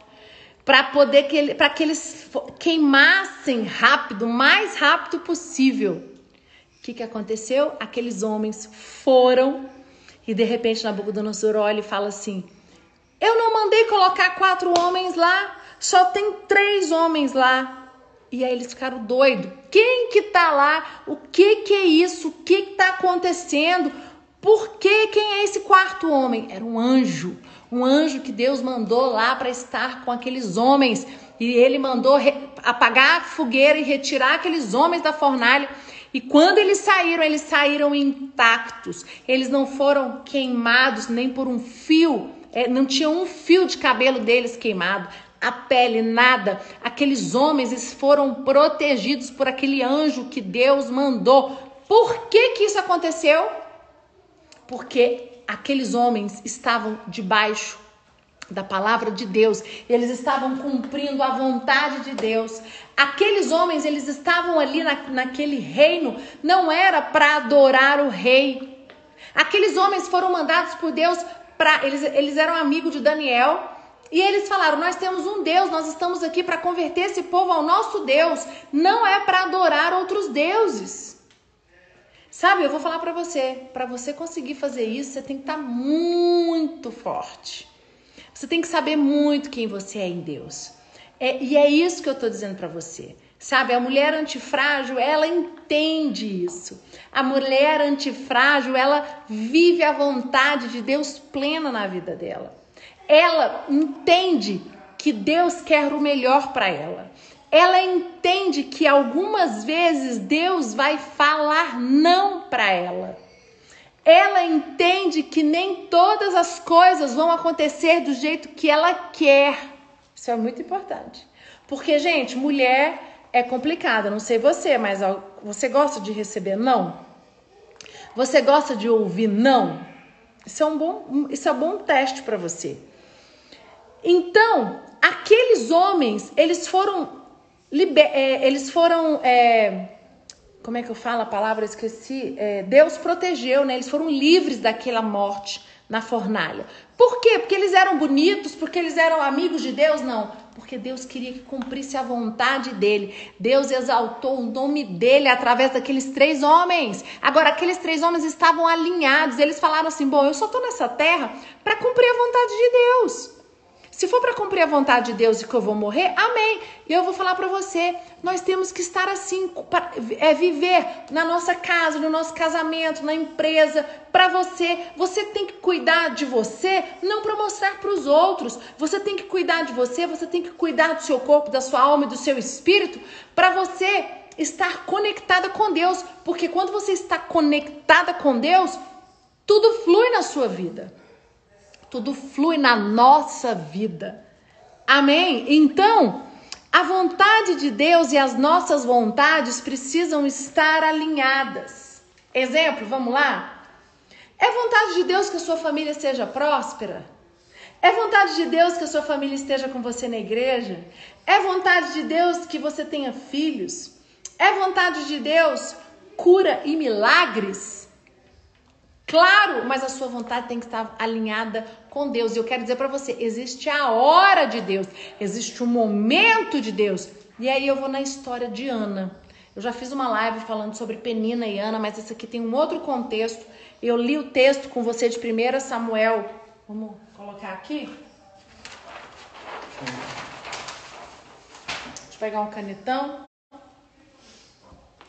para 0.67 0.83
poder 0.83 1.29
que, 1.29 1.37
ele, 1.37 1.55
que 1.55 1.83
eles 1.85 2.29
queimassem 2.59 3.63
rápido, 3.63 4.27
mais 4.27 4.75
rápido 4.77 5.21
possível. 5.21 6.03
O 6.79 6.83
que, 6.83 6.93
que 6.93 7.05
aconteceu? 7.05 7.73
Aqueles 7.79 8.25
homens 8.25 8.69
foram 8.73 9.71
e 10.27 10.35
de 10.35 10.43
repente 10.43 10.83
Nabucodonosor 10.83 11.55
olha 11.55 11.79
e 11.79 11.85
fala 11.85 12.09
assim: 12.09 12.45
Eu 13.21 13.39
não 13.39 13.55
mandei 13.55 13.85
colocar 13.85 14.31
quatro 14.31 14.77
homens 14.77 15.15
lá, 15.15 15.57
só 15.79 16.07
tem 16.07 16.33
três 16.49 16.91
homens 16.91 17.33
lá. 17.33 17.85
E 18.33 18.45
aí 18.45 18.53
eles 18.53 18.67
ficaram 18.67 19.05
doidos. 19.05 19.53
Quem 19.71 20.11
que 20.11 20.23
tá 20.23 20.51
lá? 20.51 21.03
O 21.07 21.15
que 21.15 21.57
que 21.57 21.75
é 21.75 21.85
isso? 21.85 22.29
O 22.29 22.33
que 22.33 22.63
que 22.63 22.75
tá 22.75 22.89
acontecendo? 22.89 23.93
Por 24.41 24.79
que 24.79 25.07
quem 25.09 25.35
é 25.35 25.45
esse 25.45 25.61
quarto 25.61 26.11
homem? 26.11 26.49
Era 26.51 26.65
um 26.65 26.77
anjo 26.77 27.37
um 27.71 27.85
anjo 27.85 28.21
que 28.21 28.33
Deus 28.33 28.63
mandou 28.63 29.13
lá 29.13 29.35
para 29.35 29.49
estar 29.49 30.05
com 30.05 30.11
aqueles 30.13 30.57
homens. 30.57 31.07
E 31.39 31.53
ele 31.53 31.79
mandou 31.79 32.19
apagar 32.63 33.19
a 33.19 33.25
fogueira 33.25 33.79
e 33.79 33.83
retirar 33.83 34.35
aqueles 34.35 34.75
homens 34.75 35.03
da 35.03 35.13
fornalha. 35.13 35.69
E 36.15 36.21
quando 36.21 36.59
eles 36.59 36.79
saíram, 36.79 37.23
eles 37.23 37.43
saíram 37.43 37.95
intactos. 37.95 39.05
Eles 39.29 39.51
não 39.51 39.67
foram 39.67 40.23
queimados 40.25 41.09
nem 41.09 41.29
por 41.29 41.47
um 41.47 41.59
fio. 41.59 42.31
É, 42.53 42.69
não 42.69 42.87
tinha 42.87 43.11
um 43.11 43.27
fio 43.27 43.67
de 43.67 43.77
cabelo 43.77 44.21
deles 44.21 44.57
queimado. 44.57 45.09
A 45.41 45.53
pele, 45.53 46.01
nada. 46.01 46.61
Aqueles 46.83 47.35
homens 47.35 47.93
foram 47.93 48.33
protegidos 48.33 49.31
por 49.31 49.47
aquele 49.47 49.83
anjo 49.83 50.27
que 50.31 50.41
Deus 50.41 50.89
mandou. 50.89 51.51
Por 51.87 52.29
que 52.29 52.51
que 52.51 52.65
isso 52.65 52.79
aconteceu? 52.79 53.47
Porque 54.67 55.36
aqueles 55.47 55.95
homens 55.95 56.43
estavam 56.45 56.99
debaixo 57.07 57.79
da 58.51 58.63
palavra 58.63 59.11
de 59.11 59.27
Deus, 59.27 59.63
eles 59.89 60.11
estavam 60.11 60.57
cumprindo 60.59 61.23
a 61.23 61.31
vontade 61.31 62.01
de 62.01 62.15
Deus. 62.15 62.61
Aqueles 62.97 63.51
homens, 63.51 63.85
eles 63.85 64.07
estavam 64.07 64.61
ali 64.61 64.83
na, 64.83 64.95
naquele 65.09 65.59
reino, 65.59 66.17
não 66.43 66.71
era 66.71 67.03
para 67.03 67.37
adorar 67.37 68.01
o 68.01 68.09
rei. 68.09 68.87
Aqueles 69.35 69.77
homens 69.77 70.09
foram 70.09 70.31
mandados 70.31 70.75
por 70.77 70.93
Deus 70.93 71.19
para. 71.59 71.85
Eles, 71.85 72.03
eles 72.03 72.37
eram 72.37 72.55
amigos 72.55 72.93
de 72.93 73.01
Daniel. 73.01 73.73
E 74.13 74.21
eles 74.21 74.49
falaram: 74.49 74.79
Nós 74.79 74.95
temos 74.95 75.27
um 75.27 75.43
Deus, 75.43 75.71
nós 75.71 75.89
estamos 75.89 76.23
aqui 76.23 76.43
para 76.43 76.57
converter 76.57 77.07
esse 77.07 77.25
povo 77.25 77.51
ao 77.53 77.63
nosso 77.63 78.05
Deus. 78.05 78.47
Não 78.73 79.05
é 79.07 79.21
para 79.21 79.43
adorar 79.43 79.93
outros 79.93 80.29
deuses. 80.29 81.16
Sabe, 82.39 82.65
eu 82.65 82.69
vou 82.69 82.79
falar 82.79 82.99
para 82.99 83.15
você, 83.15 83.63
para 83.73 83.87
você 83.87 84.13
conseguir 84.13 84.57
fazer 84.57 84.85
isso, 84.85 85.13
você 85.13 85.23
tem 85.23 85.37
que 85.39 85.45
estar 85.45 85.57
tá 85.57 85.63
muito 85.63 86.91
forte. 86.91 87.67
Você 88.35 88.47
tem 88.47 88.61
que 88.61 88.69
saber 88.69 88.95
muito 88.95 89.49
quem 89.49 89.67
você 89.67 90.01
é 90.01 90.07
em 90.07 90.21
Deus. 90.21 90.75
É, 91.19 91.43
e 91.43 91.57
é 91.57 91.67
isso 91.67 92.03
que 92.03 92.11
eu 92.11 92.13
estou 92.13 92.29
dizendo 92.29 92.55
para 92.55 92.69
você. 92.69 93.17
Sabe, 93.39 93.73
a 93.73 93.81
mulher 93.81 94.13
antifrágil, 94.13 94.99
ela 94.99 95.27
entende 95.27 96.45
isso. 96.45 96.79
A 97.11 97.23
mulher 97.23 97.81
antifrágil, 97.81 98.77
ela 98.77 99.25
vive 99.27 99.83
a 99.83 99.93
vontade 99.93 100.69
de 100.69 100.83
Deus 100.83 101.19
plena 101.19 101.73
na 101.73 101.87
vida 101.87 102.15
dela. 102.15 102.55
Ela 103.09 103.65
entende 103.67 104.61
que 104.99 105.11
Deus 105.11 105.63
quer 105.63 105.91
o 105.91 105.99
melhor 106.03 106.53
para 106.53 106.69
ela 106.69 107.11
ela 107.57 107.81
entende 107.81 108.65
que 108.65 108.87
algumas 108.87 109.65
vezes 109.65 110.19
Deus 110.19 110.75
vai 110.75 110.99
falar 110.99 111.81
não 111.81 112.43
para 112.43 112.71
ela. 112.71 113.19
Ela 114.05 114.45
entende 114.45 115.23
que 115.23 115.43
nem 115.43 115.87
todas 115.87 116.35
as 116.35 116.59
coisas 116.59 117.15
vão 117.15 117.31
acontecer 117.31 118.01
do 118.01 118.13
jeito 118.13 118.51
que 118.51 118.69
ela 118.69 118.93
quer. 118.93 119.59
Isso 120.15 120.31
é 120.31 120.37
muito 120.37 120.61
importante. 120.61 121.27
Porque, 121.67 121.99
gente, 121.99 122.37
mulher 122.37 123.01
é 123.33 123.43
complicada. 123.43 124.11
Não 124.11 124.21
sei 124.21 124.39
você, 124.39 124.77
mas 124.77 125.01
você 125.43 125.67
gosta 125.67 125.99
de 125.99 126.13
receber 126.13 126.57
não? 126.57 126.99
Você 128.15 128.43
gosta 128.43 128.77
de 128.77 128.87
ouvir 128.87 129.29
não? 129.29 129.81
Isso 130.45 130.63
é 130.63 130.67
um 130.67 130.77
bom, 130.77 131.27
isso 131.31 131.49
é 131.49 131.53
um 131.53 131.59
bom 131.59 131.79
teste 131.79 132.21
para 132.21 132.37
você. 132.37 132.77
Então, 134.05 134.79
aqueles 135.01 135.71
homens, 135.71 136.31
eles 136.37 136.69
foram 136.69 137.16
liber, 137.71 138.11
é, 138.13 138.47
eles 138.47 138.71
foram. 138.71 139.21
É, 139.23 139.89
como 140.63 140.77
é 140.77 140.83
que 140.83 140.91
eu 140.91 140.95
falo 140.95 141.23
a 141.23 141.27
palavra? 141.27 141.65
Eu 141.65 141.69
esqueci. 141.69 142.35
É, 142.39 142.63
Deus 142.63 142.97
protegeu, 142.99 143.65
né? 143.65 143.75
Eles 143.75 143.89
foram 143.89 144.11
livres 144.11 144.59
daquela 144.59 145.03
morte 145.03 145.65
na 145.89 146.03
fornalha. 146.03 146.67
Por 146.97 147.21
quê? 147.21 147.39
Porque 147.39 147.55
eles 147.55 147.73
eram 147.73 147.99
bonitos, 147.99 148.55
porque 148.55 148.79
eles 148.79 148.97
eram 148.97 149.23
amigos 149.23 149.63
de 149.63 149.73
Deus? 149.73 150.01
Não. 150.01 150.33
Porque 150.55 150.79
Deus 150.79 151.05
queria 151.05 151.35
que 151.35 151.41
cumprisse 151.41 151.97
a 151.97 152.03
vontade 152.03 152.75
dele. 152.75 153.15
Deus 153.39 153.71
exaltou 153.71 154.41
o 154.41 154.47
nome 154.47 154.83
dele 154.85 155.29
através 155.29 155.73
daqueles 155.73 156.07
três 156.07 156.43
homens. 156.43 157.05
Agora, 157.21 157.51
aqueles 157.51 157.77
três 157.79 158.03
homens 158.03 158.25
estavam 158.25 158.67
alinhados. 158.67 159.39
Eles 159.39 159.61
falaram 159.61 159.89
assim: 159.89 160.09
Bom, 160.09 160.25
eu 160.25 160.35
só 160.35 160.47
estou 160.47 160.63
nessa 160.63 160.89
terra 160.89 161.33
para 161.63 161.77
cumprir 161.77 162.09
a 162.09 162.27
vontade 162.27 162.53
de 162.53 162.71
Deus. 162.73 163.36
Se 163.97 164.07
for 164.09 164.21
para 164.21 164.35
cumprir 164.35 164.61
a 164.61 164.67
vontade 164.67 165.13
de 165.13 165.17
Deus 165.17 165.41
e 165.41 165.49
que 165.49 165.55
eu 165.55 165.61
vou 165.63 165.75
morrer, 165.75 166.13
amém. 166.19 166.61
E 166.87 166.93
eu 166.93 167.03
vou 167.03 167.15
falar 167.15 167.35
para 167.35 167.47
você, 167.47 167.97
nós 168.23 168.43
temos 168.43 168.71
que 168.71 168.83
estar 168.83 169.09
assim, 169.09 169.51
é 170.19 170.35
viver 170.35 170.87
na 171.11 171.25
nossa 171.25 171.55
casa, 171.55 171.99
no 171.99 172.11
nosso 172.11 172.35
casamento, 172.35 173.03
na 173.03 173.15
empresa, 173.15 173.87
para 174.13 174.29
você. 174.29 174.81
Você 174.99 175.25
tem 175.25 175.47
que 175.47 175.55
cuidar 175.55 176.11
de 176.11 176.27
você, 176.27 176.85
não 177.03 177.23
para 177.23 177.37
mostrar 177.37 177.81
para 177.81 177.89
os 177.89 178.07
outros. 178.07 178.59
Você 178.77 179.01
tem 179.01 179.17
que 179.17 179.23
cuidar 179.23 179.65
de 179.65 179.73
você, 179.73 180.07
você 180.07 180.27
tem 180.27 180.43
que 180.43 180.51
cuidar 180.51 180.93
do 180.93 181.03
seu 181.03 181.19
corpo, 181.19 181.51
da 181.51 181.63
sua 181.63 181.81
alma 181.81 182.05
e 182.05 182.09
do 182.09 182.19
seu 182.19 182.37
espírito, 182.37 183.01
para 183.35 183.53
você 183.53 184.05
estar 184.37 184.85
conectada 184.85 185.49
com 185.49 185.73
Deus, 185.73 186.05
porque 186.23 186.51
quando 186.51 186.71
você 186.71 186.93
está 186.93 187.19
conectada 187.19 188.13
com 188.13 188.39
Deus, 188.39 188.79
tudo 189.47 189.85
flui 189.85 190.11
na 190.11 190.21
sua 190.21 190.49
vida 190.49 191.06
tudo 191.91 192.15
flui 192.15 192.57
na 192.57 192.77
nossa 192.77 193.55
vida. 193.55 194.25
Amém? 194.87 195.45
Então, 195.49 196.23
a 196.73 196.83
vontade 196.83 197.57
de 197.57 197.71
Deus 197.71 198.13
e 198.13 198.19
as 198.19 198.39
nossas 198.39 198.85
vontades 198.85 199.61
precisam 199.61 200.27
estar 200.27 200.83
alinhadas. 200.83 202.03
Exemplo, 202.35 202.87
vamos 202.87 203.15
lá? 203.15 203.63
É 204.39 204.51
vontade 204.51 204.95
de 204.97 205.05
Deus 205.05 205.31
que 205.31 205.37
a 205.37 205.41
sua 205.41 205.57
família 205.57 205.95
seja 205.95 206.27
próspera? 206.27 207.07
É 207.81 207.93
vontade 207.93 208.37
de 208.37 208.47
Deus 208.47 208.77
que 208.77 208.85
a 208.85 208.87
sua 208.87 209.03
família 209.03 209.35
esteja 209.35 209.69
com 209.69 209.81
você 209.81 210.09
na 210.09 210.19
igreja? 210.19 210.85
É 211.27 211.41
vontade 211.41 211.95
de 211.95 212.03
Deus 212.03 212.47
que 212.47 212.59
você 212.59 212.85
tenha 212.85 213.13
filhos? 213.13 213.93
É 214.39 214.53
vontade 214.53 215.07
de 215.07 215.19
Deus 215.19 215.75
cura 216.17 216.63
e 216.65 216.77
milagres? 216.77 217.86
Claro, 219.07 219.65
mas 219.67 219.85
a 219.85 219.89
sua 219.89 220.09
vontade 220.09 220.49
tem 220.49 220.59
que 220.59 220.67
estar 220.67 220.97
alinhada 220.99 221.65
com 221.91 222.11
Deus. 222.11 222.35
E 222.35 222.39
eu 222.39 222.45
quero 222.45 222.63
dizer 222.63 222.75
para 222.75 222.89
você, 222.89 223.17
existe 223.21 223.71
a 223.71 223.93
hora 223.93 224.47
de 224.47 224.61
Deus, 224.61 224.89
existe 225.21 225.63
o 225.63 225.67
momento 225.67 226.61
de 226.61 226.73
Deus. 226.73 227.09
E 227.39 227.49
aí 227.49 227.69
eu 227.69 227.77
vou 227.77 227.89
na 227.89 228.01
história 228.01 228.49
de 228.49 228.69
Ana. 228.69 229.15
Eu 229.55 229.63
já 229.63 229.73
fiz 229.73 229.93
uma 229.93 230.09
live 230.09 230.41
falando 230.41 230.75
sobre 230.75 230.97
Penina 230.97 231.47
e 231.47 231.59
Ana, 231.59 231.79
mas 231.79 231.97
esse 231.99 232.13
aqui 232.13 232.27
tem 232.27 232.41
um 232.41 232.55
outro 232.55 232.81
contexto. 232.81 233.47
Eu 233.81 233.97
li 233.97 234.19
o 234.19 234.31
texto 234.31 234.69
com 234.69 234.83
você 234.83 235.09
de 235.09 235.19
1 235.19 235.61
Samuel. 235.61 236.29
Vamos 236.69 236.97
colocar 237.17 237.53
aqui? 237.53 237.87
Deixa 241.79 242.15
eu 242.15 242.19
pegar 242.19 242.41
um 242.41 242.51
canetão. 242.51 243.25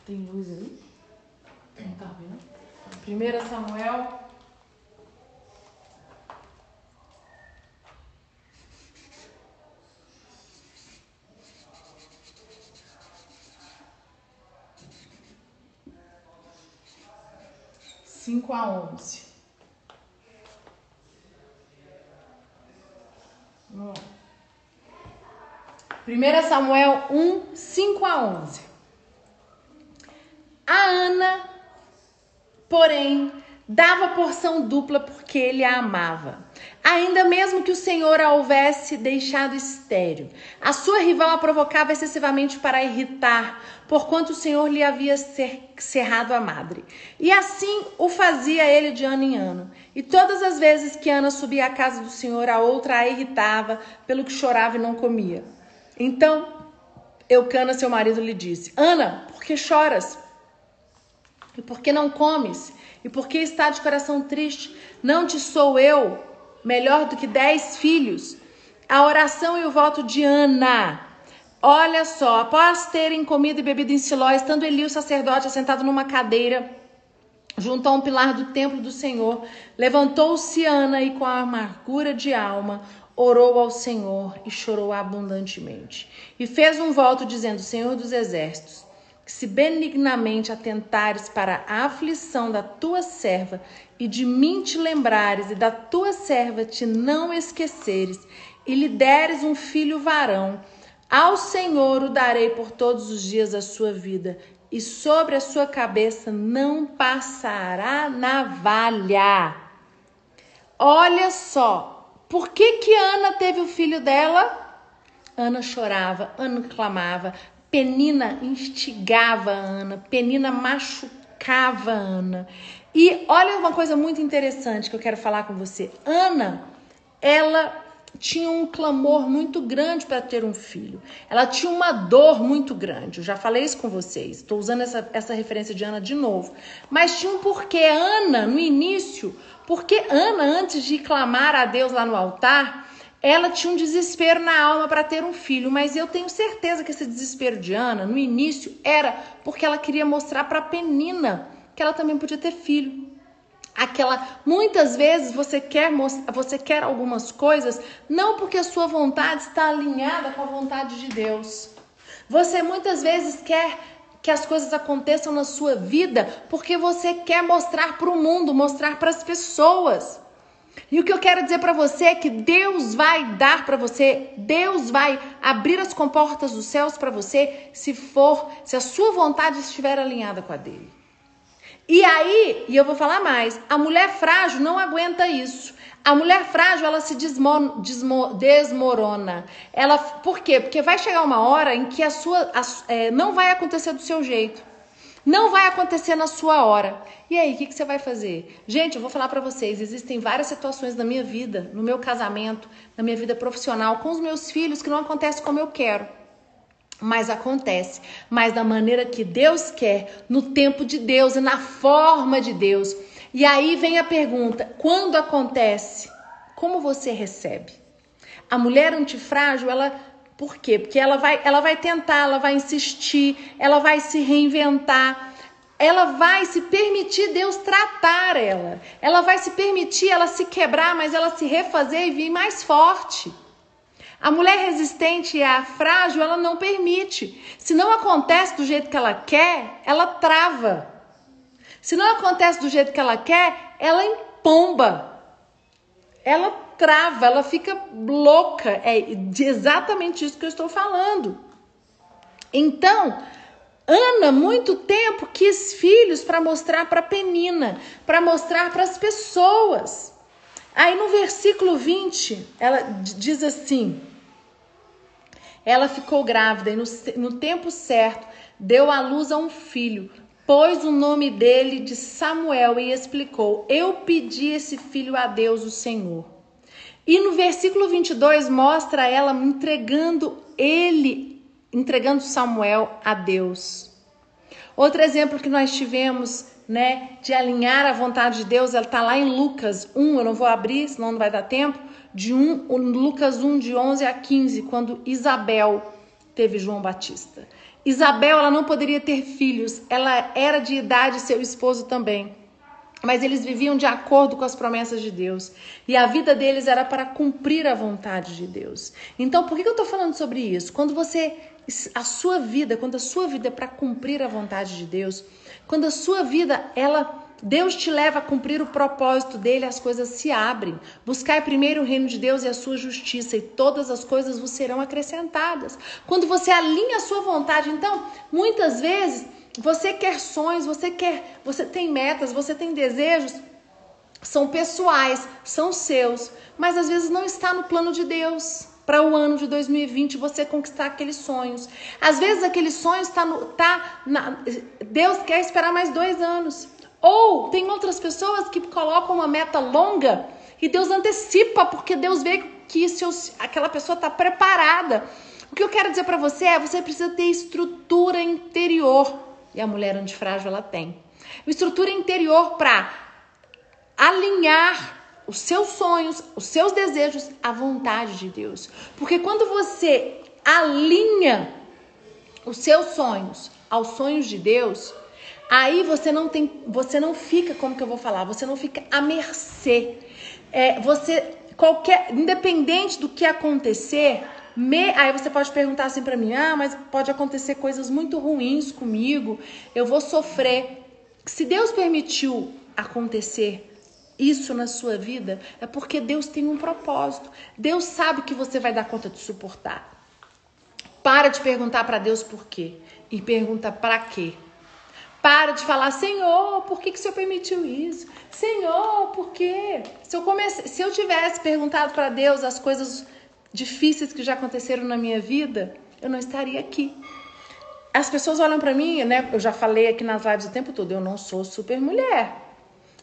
Tem 0.06 0.16
luz 0.32 0.48
aí? 0.48 0.78
Não 1.80 1.94
tá 1.96 2.14
vendo? 2.18 2.57
1 3.06 3.48
Samuel. 3.48 4.18
Cinco 18.04 18.52
a 18.52 18.68
onze. 18.68 19.28
Primeira 26.08 26.42
Samuel 26.42 27.04
um 27.10 27.54
cinco 27.54 28.04
a 28.04 28.24
onze. 28.24 28.62
A 30.66 30.72
Ana, 30.72 31.47
porém, 32.68 33.32
dava 33.68 34.08
porção 34.14 34.66
dupla 34.66 34.98
porque 34.98 35.38
ele 35.38 35.62
a 35.62 35.78
amava. 35.78 36.38
Ainda 36.82 37.24
mesmo 37.24 37.62
que 37.62 37.70
o 37.70 37.76
Senhor 37.76 38.18
a 38.18 38.32
houvesse 38.32 38.96
deixado 38.96 39.54
estéril, 39.54 40.30
a 40.58 40.72
sua 40.72 41.00
rival 41.00 41.30
a 41.30 41.38
provocava 41.38 41.92
excessivamente 41.92 42.58
para 42.58 42.82
irritar, 42.82 43.62
porquanto 43.86 44.32
o 44.32 44.34
Senhor 44.34 44.66
lhe 44.68 44.82
havia 44.82 45.16
cerrado 45.76 46.32
a 46.32 46.40
madre. 46.40 46.82
E 47.20 47.30
assim 47.30 47.84
o 47.98 48.08
fazia 48.08 48.64
ele 48.64 48.92
de 48.92 49.04
ano 49.04 49.22
em 49.22 49.36
ano. 49.36 49.70
E 49.94 50.02
todas 50.02 50.42
as 50.42 50.58
vezes 50.58 50.96
que 50.96 51.10
Ana 51.10 51.30
subia 51.30 51.66
à 51.66 51.70
casa 51.70 52.00
do 52.00 52.10
Senhor, 52.10 52.48
a 52.48 52.60
outra 52.60 53.00
a 53.00 53.08
irritava, 53.08 53.78
pelo 54.06 54.24
que 54.24 54.32
chorava 54.32 54.76
e 54.76 54.80
não 54.80 54.94
comia. 54.94 55.44
Então, 55.98 56.48
Eucana, 57.28 57.74
seu 57.74 57.90
marido, 57.90 58.20
lhe 58.20 58.32
disse: 58.32 58.72
Ana, 58.76 59.26
por 59.30 59.42
que 59.42 59.56
choras? 59.56 60.18
E 61.58 61.62
por 61.62 61.80
que 61.80 61.92
não 61.92 62.08
comes? 62.08 62.72
E 63.02 63.08
por 63.08 63.26
que 63.26 63.36
está 63.36 63.68
de 63.68 63.80
coração 63.80 64.22
triste? 64.22 64.76
Não 65.02 65.26
te 65.26 65.40
sou 65.40 65.76
eu 65.76 66.24
melhor 66.64 67.06
do 67.06 67.16
que 67.16 67.26
dez 67.26 67.78
filhos? 67.78 68.36
A 68.88 69.04
oração 69.04 69.58
e 69.60 69.64
o 69.64 69.70
voto 69.72 70.04
de 70.04 70.22
Ana. 70.22 71.00
Olha 71.60 72.04
só, 72.04 72.42
após 72.42 72.86
terem 72.86 73.24
comido 73.24 73.58
e 73.58 73.64
bebido 73.64 73.92
em 73.92 73.98
Siló, 73.98 74.30
estando 74.30 74.64
Eli, 74.64 74.84
o 74.84 74.88
sacerdote, 74.88 75.48
assentado 75.48 75.82
numa 75.82 76.04
cadeira, 76.04 76.70
junto 77.56 77.88
a 77.88 77.92
um 77.92 78.00
pilar 78.00 78.34
do 78.34 78.52
templo 78.52 78.80
do 78.80 78.92
Senhor, 78.92 79.44
levantou-se 79.76 80.64
Ana 80.64 81.02
e, 81.02 81.10
com 81.18 81.24
a 81.24 81.40
amargura 81.40 82.14
de 82.14 82.32
alma, 82.32 82.82
orou 83.16 83.58
ao 83.58 83.68
Senhor 83.72 84.38
e 84.46 84.50
chorou 84.50 84.92
abundantemente. 84.92 86.08
E 86.38 86.46
fez 86.46 86.78
um 86.78 86.92
voto, 86.92 87.26
dizendo: 87.26 87.58
Senhor 87.58 87.96
dos 87.96 88.12
exércitos, 88.12 88.86
que 89.28 89.32
se 89.32 89.46
benignamente 89.46 90.50
atentares 90.50 91.28
para 91.28 91.62
a 91.68 91.84
aflição 91.84 92.50
da 92.50 92.62
tua 92.62 93.02
serva 93.02 93.60
e 94.00 94.08
de 94.08 94.24
mim 94.24 94.62
te 94.62 94.78
lembrares 94.78 95.50
e 95.50 95.54
da 95.54 95.70
tua 95.70 96.14
serva 96.14 96.64
te 96.64 96.86
não 96.86 97.30
esqueceres 97.30 98.26
e 98.66 98.74
lhe 98.74 98.88
deres 98.88 99.44
um 99.44 99.54
filho 99.54 100.00
varão, 100.00 100.58
ao 101.10 101.36
Senhor 101.36 102.04
o 102.04 102.08
darei 102.08 102.48
por 102.48 102.70
todos 102.70 103.10
os 103.10 103.22
dias 103.22 103.52
da 103.52 103.60
sua 103.60 103.92
vida 103.92 104.38
e 104.72 104.80
sobre 104.80 105.34
a 105.34 105.40
sua 105.40 105.66
cabeça 105.66 106.32
não 106.32 106.86
passará 106.86 108.08
navalha. 108.08 109.54
Olha 110.78 111.30
só, 111.30 112.14
por 112.30 112.48
que 112.48 112.78
que 112.78 112.94
Ana 112.94 113.34
teve 113.34 113.60
o 113.60 113.68
filho 113.68 114.00
dela? 114.00 114.86
Ana 115.36 115.60
chorava, 115.60 116.32
Ana 116.38 116.62
clamava, 116.62 117.34
Penina 117.70 118.38
instigava 118.42 119.52
a 119.52 119.56
Ana, 119.56 120.04
Penina 120.10 120.50
machucava 120.50 121.92
a 121.92 121.96
Ana. 121.96 122.48
E 122.94 123.24
olha 123.28 123.58
uma 123.58 123.72
coisa 123.72 123.96
muito 123.96 124.20
interessante 124.20 124.88
que 124.88 124.96
eu 124.96 125.00
quero 125.00 125.16
falar 125.16 125.46
com 125.46 125.54
você. 125.54 125.90
Ana, 126.04 126.64
ela 127.20 127.84
tinha 128.18 128.50
um 128.50 128.66
clamor 128.66 129.28
muito 129.28 129.60
grande 129.60 130.06
para 130.06 130.20
ter 130.20 130.44
um 130.44 130.54
filho. 130.54 131.00
Ela 131.28 131.46
tinha 131.46 131.70
uma 131.70 131.92
dor 131.92 132.42
muito 132.42 132.74
grande. 132.74 133.18
Eu 133.18 133.24
já 133.24 133.36
falei 133.36 133.62
isso 133.62 133.78
com 133.78 133.88
vocês. 133.88 134.38
Estou 134.38 134.58
usando 134.58 134.80
essa, 134.80 135.08
essa 135.12 135.34
referência 135.34 135.74
de 135.74 135.84
Ana 135.84 136.00
de 136.00 136.14
novo. 136.14 136.52
Mas 136.90 137.20
tinha 137.20 137.32
um 137.32 137.38
porquê. 137.38 137.84
Ana, 137.84 138.46
no 138.46 138.58
início, 138.58 139.36
porque 139.66 140.06
Ana, 140.10 140.44
antes 140.44 140.82
de 140.84 140.98
clamar 140.98 141.54
a 141.54 141.66
Deus 141.66 141.92
lá 141.92 142.06
no 142.06 142.16
altar, 142.16 142.88
ela 143.20 143.50
tinha 143.50 143.72
um 143.72 143.76
desespero 143.76 144.40
na 144.40 144.60
alma 144.60 144.86
para 144.86 145.02
ter 145.02 145.24
um 145.24 145.32
filho, 145.32 145.70
mas 145.70 145.96
eu 145.96 146.06
tenho 146.06 146.28
certeza 146.28 146.84
que 146.84 146.92
esse 146.92 147.04
desespero 147.04 147.56
de 147.56 147.74
Ana, 147.74 148.06
no 148.06 148.16
início, 148.16 148.76
era 148.84 149.12
porque 149.42 149.66
ela 149.66 149.78
queria 149.78 150.06
mostrar 150.06 150.44
para 150.44 150.62
Penina 150.62 151.48
que 151.74 151.82
ela 151.82 151.92
também 151.92 152.16
podia 152.16 152.38
ter 152.38 152.52
filho. 152.52 153.08
Aquela, 153.74 154.40
muitas 154.44 154.96
vezes 154.96 155.32
você 155.32 155.60
quer 155.60 155.92
você 156.32 156.58
quer 156.58 156.82
algumas 156.82 157.30
coisas 157.30 157.80
não 158.08 158.36
porque 158.36 158.58
a 158.58 158.64
sua 158.64 158.88
vontade 158.88 159.42
está 159.42 159.68
alinhada 159.68 160.30
com 160.32 160.42
a 160.42 160.46
vontade 160.46 161.00
de 161.00 161.08
Deus. 161.08 161.70
Você 162.28 162.62
muitas 162.62 163.02
vezes 163.02 163.40
quer 163.40 163.78
que 164.20 164.30
as 164.30 164.44
coisas 164.44 164.72
aconteçam 164.72 165.32
na 165.32 165.44
sua 165.44 165.76
vida 165.76 166.24
porque 166.50 166.76
você 166.76 167.14
quer 167.14 167.42
mostrar 167.42 167.96
para 167.98 168.10
o 168.10 168.20
mundo, 168.20 168.52
mostrar 168.52 168.98
para 168.98 169.10
as 169.10 169.22
pessoas. 169.22 170.20
E 170.90 171.00
o 171.00 171.04
que 171.04 171.12
eu 171.12 171.18
quero 171.18 171.42
dizer 171.42 171.58
para 171.58 171.72
você 171.72 172.06
é 172.06 172.14
que 172.14 172.30
Deus 172.30 172.94
vai 172.94 173.24
dar 173.36 173.64
para 173.66 173.76
você, 173.76 174.30
Deus 174.36 174.90
vai 174.90 175.18
abrir 175.42 175.78
as 175.78 175.92
comportas 175.92 176.52
dos 176.52 176.66
céus 176.66 176.96
para 176.96 177.10
você, 177.10 177.70
se 177.72 177.94
for, 177.94 178.50
se 178.64 178.76
a 178.76 178.80
sua 178.80 179.12
vontade 179.12 179.58
estiver 179.58 179.98
alinhada 179.98 180.42
com 180.42 180.52
a 180.52 180.56
dele. 180.56 180.90
E 181.88 182.04
aí, 182.04 182.66
e 182.68 182.76
eu 182.76 182.84
vou 182.84 182.94
falar 182.94 183.20
mais, 183.20 183.58
a 183.68 183.78
mulher 183.78 184.10
frágil 184.10 184.60
não 184.60 184.78
aguenta 184.78 185.26
isso. 185.26 185.74
A 186.04 186.14
mulher 186.14 186.44
frágil, 186.44 186.86
ela 186.86 187.00
se 187.00 187.14
desmo, 187.14 187.80
desmo, 187.80 188.34
desmorona. 188.34 189.46
Ela, 189.72 189.98
por 189.98 190.40
quê? 190.40 190.60
Porque 190.60 190.82
vai 190.82 190.98
chegar 190.98 191.22
uma 191.22 191.40
hora 191.40 191.74
em 191.74 191.86
que 191.86 192.02
a 192.02 192.10
sua 192.10 192.50
a, 192.54 192.92
é, 192.92 193.10
não 193.10 193.32
vai 193.32 193.50
acontecer 193.50 193.92
do 193.92 194.02
seu 194.02 194.22
jeito. 194.22 194.67
Não 195.28 195.50
vai 195.50 195.66
acontecer 195.66 196.14
na 196.14 196.26
sua 196.26 196.64
hora. 196.64 197.02
E 197.28 197.38
aí, 197.38 197.52
o 197.52 197.58
que, 197.58 197.66
que 197.66 197.74
você 197.74 197.84
vai 197.84 197.98
fazer? 197.98 198.62
Gente, 198.66 198.94
eu 198.94 199.00
vou 199.02 199.10
falar 199.10 199.28
para 199.28 199.42
vocês: 199.42 199.78
existem 199.78 200.18
várias 200.18 200.46
situações 200.46 200.96
na 200.96 201.04
minha 201.04 201.22
vida, 201.22 201.70
no 201.74 201.82
meu 201.82 201.98
casamento, 201.98 202.66
na 202.96 203.04
minha 203.04 203.14
vida 203.14 203.34
profissional, 203.34 203.98
com 203.98 204.10
os 204.10 204.20
meus 204.20 204.50
filhos, 204.50 204.80
que 204.80 204.88
não 204.88 205.00
acontece 205.00 205.42
como 205.42 205.60
eu 205.60 205.66
quero. 205.66 206.08
Mas 206.98 207.28
acontece, 207.28 208.00
mas 208.30 208.54
da 208.54 208.64
maneira 208.64 209.04
que 209.04 209.22
Deus 209.22 209.70
quer, 209.70 210.24
no 210.30 210.40
tempo 210.40 210.82
de 210.82 210.98
Deus 210.98 211.36
e 211.36 211.42
na 211.42 211.58
forma 211.58 212.40
de 212.40 212.54
Deus. 212.54 212.96
E 213.34 213.44
aí 213.44 213.76
vem 213.76 213.98
a 213.98 214.04
pergunta: 214.04 214.64
quando 214.78 215.14
acontece, 215.14 216.10
como 216.56 216.80
você 216.80 217.10
recebe? 217.10 217.72
A 218.50 218.56
mulher 218.56 218.94
antifrágil, 218.94 219.70
ela 219.70 219.92
por 220.38 220.56
quê? 220.56 220.78
Porque 220.78 221.00
ela 221.00 221.16
vai, 221.16 221.40
ela 221.42 221.60
vai 221.60 221.76
tentar, 221.76 222.18
ela 222.18 222.38
vai 222.38 222.54
insistir, 222.54 223.56
ela 223.58 223.80
vai 223.80 223.98
se 223.98 224.20
reinventar, 224.20 225.34
ela 225.76 226.12
vai 226.12 226.46
se 226.46 226.60
permitir 226.62 227.32
Deus 227.32 227.56
tratar 227.56 228.36
ela. 228.36 228.80
Ela 229.02 229.20
vai 229.22 229.38
se 229.38 229.50
permitir 229.50 230.08
ela 230.08 230.28
se 230.28 230.44
quebrar, 230.44 230.94
mas 230.94 231.12
ela 231.12 231.36
se 231.36 231.44
refazer 231.44 232.06
e 232.06 232.12
vir 232.12 232.30
mais 232.30 232.62
forte. 232.62 233.34
A 234.20 234.30
mulher 234.30 234.58
resistente 234.58 235.38
e 235.38 235.42
a 235.42 235.64
frágil, 235.64 236.22
ela 236.22 236.36
não 236.36 236.56
permite. 236.56 237.44
Se 237.58 237.74
não 237.74 237.90
acontece 237.90 238.56
do 238.56 238.64
jeito 238.64 238.88
que 238.88 238.96
ela 238.96 239.14
quer, 239.14 239.80
ela 239.84 240.06
trava. 240.06 240.88
Se 241.82 241.96
não 241.96 242.12
acontece 242.12 242.60
do 242.60 242.68
jeito 242.68 242.92
que 242.92 243.00
ela 243.00 243.16
quer, 243.16 243.74
ela 243.80 244.04
empomba. 244.04 245.20
Ela 246.24 246.67
trava, 246.78 247.26
ela 247.26 247.42
fica 247.42 247.78
louca. 247.94 248.70
É 248.84 248.98
exatamente 249.38 250.24
isso 250.24 250.38
que 250.38 250.44
eu 250.44 250.48
estou 250.48 250.68
falando. 250.68 251.38
Então, 252.52 253.22
Ana, 253.86 254.32
muito 254.32 254.76
tempo, 254.76 255.28
quis 255.32 255.74
filhos 255.74 256.22
para 256.22 256.40
mostrar 256.40 256.88
para 256.88 257.02
Penina, 257.02 257.80
para 258.06 258.20
mostrar 258.20 258.70
para 258.72 258.84
as 258.84 258.96
pessoas. 258.96 260.14
Aí 260.74 260.94
no 260.94 261.08
versículo 261.08 261.76
20, 261.76 262.46
ela 262.60 262.80
diz 263.02 263.42
assim: 263.42 264.00
ela 265.64 265.88
ficou 265.88 266.24
grávida 266.24 266.70
e 266.70 266.76
no, 266.76 266.84
no 267.16 267.32
tempo 267.34 267.70
certo 267.70 268.26
deu 268.58 268.90
à 268.90 269.00
luz 269.00 269.30
a 269.30 269.36
um 269.36 269.50
filho, 269.50 270.10
pôs 270.46 270.82
o 270.82 270.90
nome 270.90 271.30
dele 271.30 271.80
de 271.80 271.94
Samuel 271.94 272.78
e 272.78 272.90
explicou: 272.90 273.66
Eu 273.68 273.92
pedi 273.94 274.48
esse 274.48 274.78
filho 274.78 275.14
a 275.14 275.26
Deus, 275.26 275.64
o 275.64 275.70
Senhor. 275.70 276.37
E 277.08 277.18
no 277.20 277.32
versículo 277.32 277.88
22 277.88 278.50
mostra 278.50 279.08
ela 279.08 279.32
entregando 279.32 280.36
ele, 280.58 281.42
entregando 281.72 282.22
Samuel 282.22 283.00
a 283.02 283.14
Deus. 283.14 283.90
Outro 284.76 285.00
exemplo 285.00 285.38
que 285.38 285.48
nós 285.48 285.74
tivemos, 285.74 286.48
né, 286.68 287.12
de 287.22 287.32
alinhar 287.32 287.86
a 287.86 287.94
vontade 287.94 288.40
de 288.40 288.44
Deus, 288.44 288.74
ela 288.74 288.84
está 288.84 289.00
lá 289.00 289.16
em 289.16 289.24
Lucas 289.24 289.88
1, 289.96 290.18
eu 290.18 290.24
não 290.24 290.34
vou 290.34 290.46
abrir, 290.46 290.86
senão 290.86 291.12
não 291.12 291.18
vai 291.18 291.30
dar 291.30 291.44
tempo, 291.44 291.78
de 292.12 292.34
1, 292.34 292.66
Lucas 292.76 293.42
1, 293.42 293.58
de 293.58 293.74
11 293.74 294.04
a 294.04 294.12
15, 294.12 294.62
quando 294.64 295.00
Isabel 295.06 295.94
teve 296.34 296.58
João 296.58 296.82
Batista. 296.82 297.48
Isabel, 297.86 298.38
ela 298.38 298.50
não 298.50 298.64
poderia 298.64 299.00
ter 299.00 299.22
filhos, 299.22 299.80
ela 299.88 300.30
era 300.34 300.58
de 300.58 300.74
idade 300.74 301.22
seu 301.22 301.40
esposo 301.40 301.86
também. 301.86 302.36
Mas 303.02 303.22
eles 303.22 303.44
viviam 303.44 303.76
de 303.76 303.86
acordo 303.86 304.36
com 304.36 304.44
as 304.44 304.56
promessas 304.56 305.00
de 305.00 305.10
Deus. 305.10 305.52
E 305.86 305.96
a 305.96 306.06
vida 306.06 306.34
deles 306.34 306.66
era 306.66 306.84
para 306.84 307.06
cumprir 307.06 307.66
a 307.66 307.74
vontade 307.74 308.36
de 308.36 308.46
Deus. 308.46 308.92
Então, 309.18 309.44
por 309.44 309.56
que 309.56 309.66
eu 309.66 309.72
estou 309.72 309.86
falando 309.86 310.14
sobre 310.14 310.40
isso? 310.40 310.72
Quando 310.72 310.94
você. 310.94 311.36
A 311.94 312.02
sua 312.02 312.38
vida, 312.38 312.78
quando 312.78 312.94
a 312.94 312.98
sua 312.98 313.26
vida 313.26 313.48
é 313.48 313.50
para 313.50 313.68
cumprir 313.68 314.22
a 314.22 314.26
vontade 314.26 314.78
de 314.78 314.84
Deus, 314.84 315.22
quando 315.66 315.84
a 315.84 315.90
sua 315.90 316.22
vida, 316.22 316.64
ela. 316.74 317.26
Deus 317.40 317.76
te 317.76 317.88
leva 317.88 318.18
a 318.18 318.22
cumprir 318.22 318.60
o 318.60 318.66
propósito 318.66 319.38
dele, 319.38 319.64
as 319.64 319.78
coisas 319.78 320.08
se 320.08 320.28
abrem. 320.28 320.76
Buscai 321.06 321.40
primeiro 321.40 321.82
o 321.82 321.84
reino 321.84 322.08
de 322.08 322.18
Deus 322.18 322.42
e 322.42 322.48
a 322.48 322.54
sua 322.54 322.76
justiça, 322.76 323.36
e 323.36 323.40
todas 323.40 323.92
as 323.92 324.02
coisas 324.02 324.40
vos 324.40 324.50
serão 324.50 324.80
acrescentadas. 324.80 325.78
Quando 326.04 326.26
você 326.26 326.50
alinha 326.50 326.96
a 326.96 327.00
sua 327.00 327.20
vontade, 327.20 327.70
então, 327.70 328.06
muitas 328.32 328.80
vezes 328.80 329.24
você 329.58 329.92
quer 329.92 330.20
sonhos, 330.20 330.64
você 330.64 330.90
quer, 330.90 331.40
você 331.44 331.64
tem 331.64 331.90
metas, 331.90 332.32
você 332.32 332.54
tem 332.54 332.72
desejos, 332.72 333.34
são 334.22 334.48
pessoais, 334.48 335.26
são 335.44 335.72
seus, 335.72 336.30
mas 336.56 336.76
às 336.76 336.88
vezes 336.88 337.10
não 337.10 337.24
está 337.24 337.52
no 337.52 337.64
plano 337.64 337.92
de 337.92 338.04
Deus 338.04 338.68
para 338.86 339.02
o 339.02 339.14
ano 339.14 339.36
de 339.36 339.46
2020 339.46 340.16
você 340.16 340.44
conquistar 340.44 340.86
aqueles 340.86 341.16
sonhos. 341.16 341.68
Às 342.00 342.18
vezes 342.18 342.42
aquele 342.42 342.70
sonho 342.70 343.02
está 343.02 343.24
no, 343.24 343.46
tá 343.46 344.00
na, 344.06 344.38
Deus 344.86 345.18
quer 345.24 345.40
esperar 345.40 345.72
mais 345.72 345.90
dois 345.90 346.22
anos. 346.22 346.68
Ou 347.00 347.48
tem 347.50 347.68
outras 347.70 348.00
pessoas 348.00 348.48
que 348.48 348.60
colocam 348.60 349.16
uma 349.16 349.28
meta 349.28 349.58
longa 349.58 350.26
e 350.60 350.68
Deus 350.68 350.90
antecipa 350.90 351.66
porque 351.66 351.94
Deus 351.96 352.22
vê 352.22 352.38
que 352.66 352.88
seus, 352.88 353.32
aquela 353.38 353.68
pessoa 353.68 353.94
está 353.94 354.08
preparada. 354.08 355.04
O 355.50 355.54
que 355.54 355.62
eu 355.62 355.68
quero 355.68 355.90
dizer 355.90 356.04
para 356.04 356.16
você 356.16 356.44
é, 356.46 356.58
você 356.58 356.80
precisa 356.82 357.10
ter 357.10 357.24
estrutura 357.24 358.20
interior 358.20 359.27
e 359.54 359.60
a 359.60 359.66
mulher 359.66 359.96
antifrágil 359.96 360.48
ela 360.48 360.62
tem. 360.62 361.02
Uma 361.46 361.50
estrutura 361.50 361.90
interior 361.90 362.56
para 362.56 362.92
alinhar 363.96 364.96
os 365.26 365.38
seus 365.38 365.68
sonhos, 365.68 366.22
os 366.34 366.44
seus 366.44 366.72
desejos 366.72 367.30
à 367.42 367.52
vontade 367.52 368.16
de 368.16 368.28
Deus. 368.28 368.70
Porque 368.96 369.18
quando 369.18 369.46
você 369.48 370.22
alinha 370.44 371.52
os 372.46 372.56
seus 372.58 372.94
sonhos 372.94 373.50
aos 373.68 373.88
sonhos 373.88 374.26
de 374.26 374.38
Deus, 374.38 374.94
aí 375.50 375.82
você 375.82 376.10
não 376.10 376.28
tem, 376.28 376.62
você 376.66 376.98
não 376.98 377.14
fica, 377.14 377.54
como 377.54 377.76
que 377.76 377.82
eu 377.82 377.86
vou 377.86 377.98
falar, 377.98 378.24
você 378.24 378.46
não 378.46 378.56
fica 378.56 378.82
à 378.90 379.00
mercê. 379.00 379.98
É, 380.50 380.80
você 380.80 381.36
qualquer, 381.58 382.14
independente 382.14 382.98
do 382.98 383.08
que 383.08 383.26
acontecer, 383.26 384.22
me... 384.58 384.90
Aí 384.96 385.12
você 385.12 385.30
pode 385.30 385.52
perguntar 385.52 385.84
assim 385.84 386.02
para 386.02 386.16
mim: 386.16 386.34
ah, 386.34 386.56
mas 386.56 386.76
pode 386.90 387.10
acontecer 387.10 387.54
coisas 387.54 387.88
muito 387.88 388.18
ruins 388.18 388.72
comigo, 388.72 389.38
eu 389.74 389.86
vou 389.86 390.00
sofrer. 390.00 390.84
Se 391.24 391.44
Deus 391.44 391.70
permitiu 391.70 392.52
acontecer 392.76 393.64
isso 394.18 394.52
na 394.54 394.66
sua 394.66 394.96
vida, 394.98 395.40
é 395.60 395.66
porque 395.66 396.00
Deus 396.00 396.26
tem 396.26 396.48
um 396.48 396.56
propósito. 396.56 397.30
Deus 397.56 397.84
sabe 397.84 398.22
que 398.22 398.34
você 398.34 398.58
vai 398.58 398.72
dar 398.72 398.88
conta 398.88 399.08
de 399.08 399.18
suportar. 399.18 399.96
Para 401.04 401.28
de 401.28 401.40
perguntar 401.40 401.84
para 401.84 401.98
Deus 401.98 402.24
por 402.24 402.46
quê 402.46 402.74
e 403.10 403.22
pergunta 403.22 403.70
para 403.70 403.98
quê. 404.00 404.32
Para 405.22 405.52
de 405.52 405.64
falar, 405.64 405.90
Senhor, 405.92 406.62
por 406.62 406.80
que, 406.80 406.90
que 406.90 406.98
o 406.98 407.00
Senhor 407.00 407.14
permitiu 407.14 407.64
isso? 407.64 408.08
Senhor, 408.30 409.08
por 409.08 409.30
quê? 409.30 409.82
Se 410.02 410.16
eu, 410.16 410.22
comece... 410.22 410.68
Se 410.68 410.82
eu 410.82 410.92
tivesse 410.92 411.40
perguntado 411.40 411.92
para 411.92 412.08
Deus 412.08 412.42
as 412.42 412.58
coisas 412.58 413.06
difíceis 413.52 414.12
que 414.12 414.22
já 414.22 414.34
aconteceram 414.34 414.84
na 414.84 414.96
minha 414.96 415.20
vida, 415.20 415.74
eu 416.00 416.08
não 416.08 416.18
estaria 416.18 416.60
aqui. 416.60 416.96
As 417.92 418.10
pessoas 418.10 418.38
olham 418.38 418.58
para 418.58 418.74
mim, 418.74 419.02
né? 419.04 419.28
Eu 419.32 419.40
já 419.40 419.52
falei 419.52 419.88
aqui 419.88 420.04
nas 420.04 420.24
lives 420.24 420.46
o 420.46 420.50
tempo 420.50 420.72
todo, 420.72 420.92
eu 420.92 421.00
não 421.00 421.16
sou 421.16 421.44
super 421.44 421.80
mulher. 421.80 422.32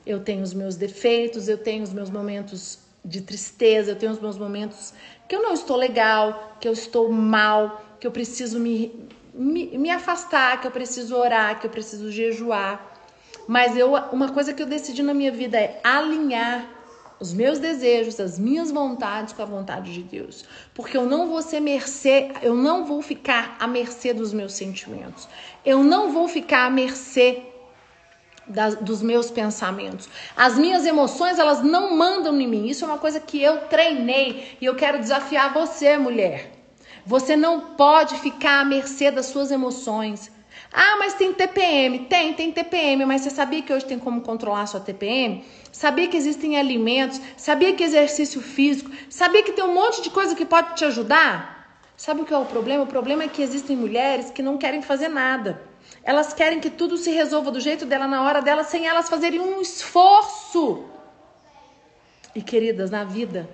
Eu 0.05 0.19
tenho 0.19 0.43
os 0.43 0.53
meus 0.53 0.75
defeitos, 0.75 1.47
eu 1.47 1.57
tenho 1.57 1.83
os 1.83 1.91
meus 1.91 2.09
momentos 2.09 2.79
de 3.03 3.21
tristeza, 3.21 3.91
eu 3.91 3.95
tenho 3.95 4.11
os 4.11 4.19
meus 4.19 4.37
momentos 4.37 4.93
que 5.27 5.35
eu 5.35 5.41
não 5.41 5.53
estou 5.53 5.75
legal, 5.75 6.57
que 6.59 6.67
eu 6.67 6.73
estou 6.73 7.11
mal, 7.11 7.83
que 7.99 8.05
eu 8.05 8.11
preciso 8.11 8.59
me, 8.59 9.07
me, 9.33 9.77
me 9.77 9.89
afastar, 9.89 10.61
que 10.61 10.67
eu 10.67 10.71
preciso 10.71 11.15
orar, 11.15 11.59
que 11.59 11.65
eu 11.65 11.71
preciso 11.71 12.11
jejuar. 12.11 12.93
Mas 13.47 13.75
eu, 13.75 13.93
uma 14.11 14.31
coisa 14.31 14.53
que 14.53 14.61
eu 14.61 14.67
decidi 14.67 15.03
na 15.03 15.13
minha 15.13 15.31
vida 15.31 15.57
é 15.57 15.79
alinhar 15.83 16.74
os 17.19 17.33
meus 17.33 17.59
desejos, 17.59 18.19
as 18.19 18.37
minhas 18.37 18.71
vontades 18.71 19.33
com 19.33 19.41
a 19.41 19.45
vontade 19.45 19.93
de 19.93 20.03
Deus. 20.03 20.45
Porque 20.73 20.97
eu 20.97 21.05
não 21.05 21.27
vou 21.27 21.41
ser 21.41 21.59
mercê, 21.59 22.31
eu 22.41 22.55
não 22.55 22.85
vou 22.85 23.01
ficar 23.01 23.55
à 23.59 23.67
mercê 23.67 24.13
dos 24.13 24.33
meus 24.33 24.53
sentimentos. 24.53 25.27
Eu 25.65 25.83
não 25.83 26.11
vou 26.11 26.27
ficar 26.27 26.65
à 26.65 26.69
mercê 26.69 27.43
dos 28.81 29.01
meus 29.01 29.31
pensamentos. 29.31 30.07
As 30.35 30.57
minhas 30.57 30.85
emoções, 30.85 31.39
elas 31.39 31.63
não 31.63 31.95
mandam 31.95 32.39
em 32.39 32.47
mim. 32.47 32.67
Isso 32.67 32.85
é 32.85 32.87
uma 32.87 32.97
coisa 32.97 33.19
que 33.19 33.41
eu 33.41 33.61
treinei 33.61 34.57
e 34.61 34.65
eu 34.65 34.75
quero 34.75 34.99
desafiar 34.99 35.53
você, 35.53 35.97
mulher. 35.97 36.51
Você 37.05 37.35
não 37.35 37.75
pode 37.75 38.15
ficar 38.19 38.61
à 38.61 38.65
mercê 38.65 39.09
das 39.09 39.27
suas 39.27 39.51
emoções. 39.51 40.31
Ah, 40.77 40.97
mas 40.99 41.13
tem 41.13 41.31
TPM. 41.31 41.99
Tem, 41.99 42.33
tem 42.33 42.51
TPM, 42.51 43.05
mas 43.05 43.21
você 43.21 43.29
sabia 43.29 43.61
que 43.61 43.71
hoje 43.71 43.85
tem 43.85 43.97
como 43.97 44.19
controlar 44.19 44.63
a 44.63 44.67
sua 44.67 44.81
TPM? 44.81 45.45
Sabia 45.71 46.09
que 46.09 46.17
existem 46.17 46.59
alimentos? 46.59 47.21
Sabia 47.37 47.73
que 47.73 47.81
exercício 47.81 48.41
físico? 48.41 48.91
Sabia 49.09 49.41
que 49.41 49.53
tem 49.53 49.63
um 49.63 49.73
monte 49.73 50.01
de 50.01 50.09
coisa 50.09 50.35
que 50.35 50.45
pode 50.45 50.75
te 50.75 50.83
ajudar? 50.83 51.79
Sabe 51.95 52.21
o 52.21 52.25
que 52.25 52.33
é 52.33 52.37
o 52.37 52.43
problema? 52.43 52.83
O 52.83 52.87
problema 52.87 53.23
é 53.23 53.29
que 53.29 53.41
existem 53.41 53.77
mulheres 53.77 54.29
que 54.29 54.43
não 54.43 54.57
querem 54.57 54.81
fazer 54.81 55.07
nada. 55.07 55.61
Elas 56.03 56.33
querem 56.33 56.59
que 56.59 56.69
tudo 56.69 56.97
se 56.97 57.09
resolva 57.09 57.51
do 57.51 57.61
jeito 57.61 57.85
dela, 57.85 58.05
na 58.05 58.23
hora 58.23 58.41
dela, 58.41 58.65
sem 58.65 58.85
elas 58.85 59.07
fazerem 59.07 59.39
um 59.39 59.61
esforço. 59.61 60.83
E 62.35 62.41
queridas, 62.41 62.91
na 62.91 63.05
vida, 63.05 63.49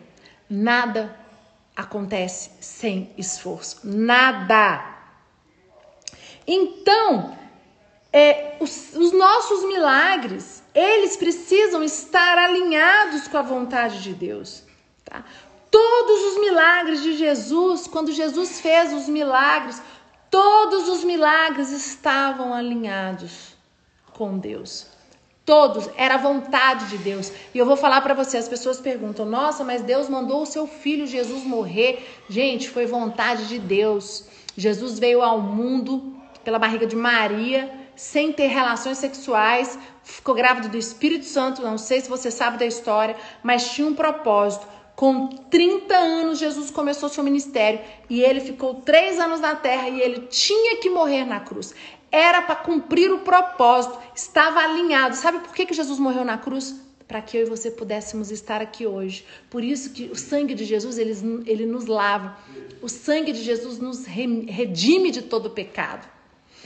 nada 0.50 1.16
acontece 1.76 2.50
sem 2.60 3.12
esforço. 3.16 3.82
Nada. 3.84 4.91
Então, 6.46 7.38
é, 8.12 8.58
os, 8.60 8.94
os 8.96 9.12
nossos 9.12 9.64
milagres, 9.66 10.64
eles 10.74 11.16
precisam 11.16 11.84
estar 11.84 12.38
alinhados 12.38 13.28
com 13.28 13.38
a 13.38 13.42
vontade 13.42 14.02
de 14.02 14.14
Deus. 14.14 14.64
Tá? 15.06 15.24
Todos 15.70 16.34
os 16.34 16.42
milagres 16.42 17.02
de 17.02 17.18
Jesus, 17.18 17.88
quando 17.88 18.12
Jesus 18.12 18.60
fez 18.60 18.92
os 18.94 19.08
milagres, 19.08 19.82
todos 20.30 20.90
os 20.90 21.04
milagres 21.04 21.72
estavam 21.72 22.54
alinhados 22.54 23.56
com 24.14 24.38
Deus. 24.38 24.88
Todos, 25.46 25.90
era 25.98 26.16
a 26.16 26.18
vontade 26.18 26.88
de 26.90 26.98
Deus. 26.98 27.32
E 27.54 27.58
eu 27.58 27.66
vou 27.66 27.76
falar 27.76 28.02
para 28.02 28.14
você, 28.14 28.38
as 28.38 28.48
pessoas 28.48 28.80
perguntam: 28.80 29.26
"Nossa, 29.26 29.64
mas 29.64 29.82
Deus 29.82 30.08
mandou 30.08 30.44
o 30.44 30.46
seu 30.46 30.68
filho 30.68 31.08
Jesus 31.08 31.44
morrer". 31.44 32.06
Gente, 32.30 32.70
foi 32.70 32.86
vontade 32.86 33.48
de 33.48 33.58
Deus. 33.58 34.26
Jesus 34.56 35.00
veio 35.00 35.22
ao 35.22 35.42
mundo 35.42 36.21
pela 36.44 36.60
barriga 36.60 36.86
de 36.86 36.96
Maria, 36.96 37.72
sem 37.96 38.32
ter 38.32 38.48
relações 38.48 38.98
sexuais, 38.98 39.78
ficou 40.04 40.34
grávida 40.34 40.68
do 40.70 40.78
Espírito 40.78 41.26
Santo, 41.26 41.62
não 41.62 41.78
sei 41.78 42.02
se 42.02 42.10
você 42.10 42.32
sabe 42.32 42.58
da 42.58 42.66
história, 42.66 43.16
mas 43.44 43.72
tinha 43.72 43.88
um 43.88 43.94
propósito. 43.94 44.66
Com 44.96 45.28
30 45.28 45.96
anos, 45.96 46.40
Jesus 46.40 46.70
começou 46.70 47.10
seu 47.10 47.24
ministério 47.24 47.80
e 48.10 48.22
ele 48.22 48.40
ficou 48.40 48.76
três 48.76 49.20
anos 49.20 49.40
na 49.40 49.56
terra 49.56 49.90
e 49.90 50.00
ele 50.00 50.28
tinha 50.28 50.78
que 50.78 50.90
morrer 50.90 51.26
na 51.26 51.40
cruz. 51.40 51.74
Era 52.12 52.42
para 52.42 52.56
cumprir 52.56 53.12
o 53.12 53.20
propósito, 53.20 53.98
estava 54.16 54.60
alinhado. 54.60 55.16
Sabe 55.16 55.40
por 55.40 55.54
que, 55.54 55.66
que 55.66 55.74
Jesus 55.74 55.98
morreu 55.98 56.26
na 56.26 56.38
cruz? 56.38 56.80
Para 57.08 57.22
que 57.22 57.38
eu 57.38 57.48
e 57.48 57.50
você 57.50 57.72
pudéssemos 57.72 58.32
estar 58.32 58.62
aqui 58.62 58.86
hoje. 58.86 59.26
Por 59.50 59.64
isso 59.64 59.92
que 59.92 60.06
o 60.06 60.16
sangue 60.16 60.54
de 60.54 60.66
Jesus 60.66 60.98
ele, 60.98 61.44
ele 61.46 61.66
nos 61.66 61.86
lava. 61.86 62.38
O 62.82 62.90
sangue 62.90 63.32
de 63.32 63.42
Jesus 63.42 63.80
nos 63.80 64.06
redime 64.06 65.10
de 65.10 65.22
todo 65.22 65.50
pecado. 65.50 66.08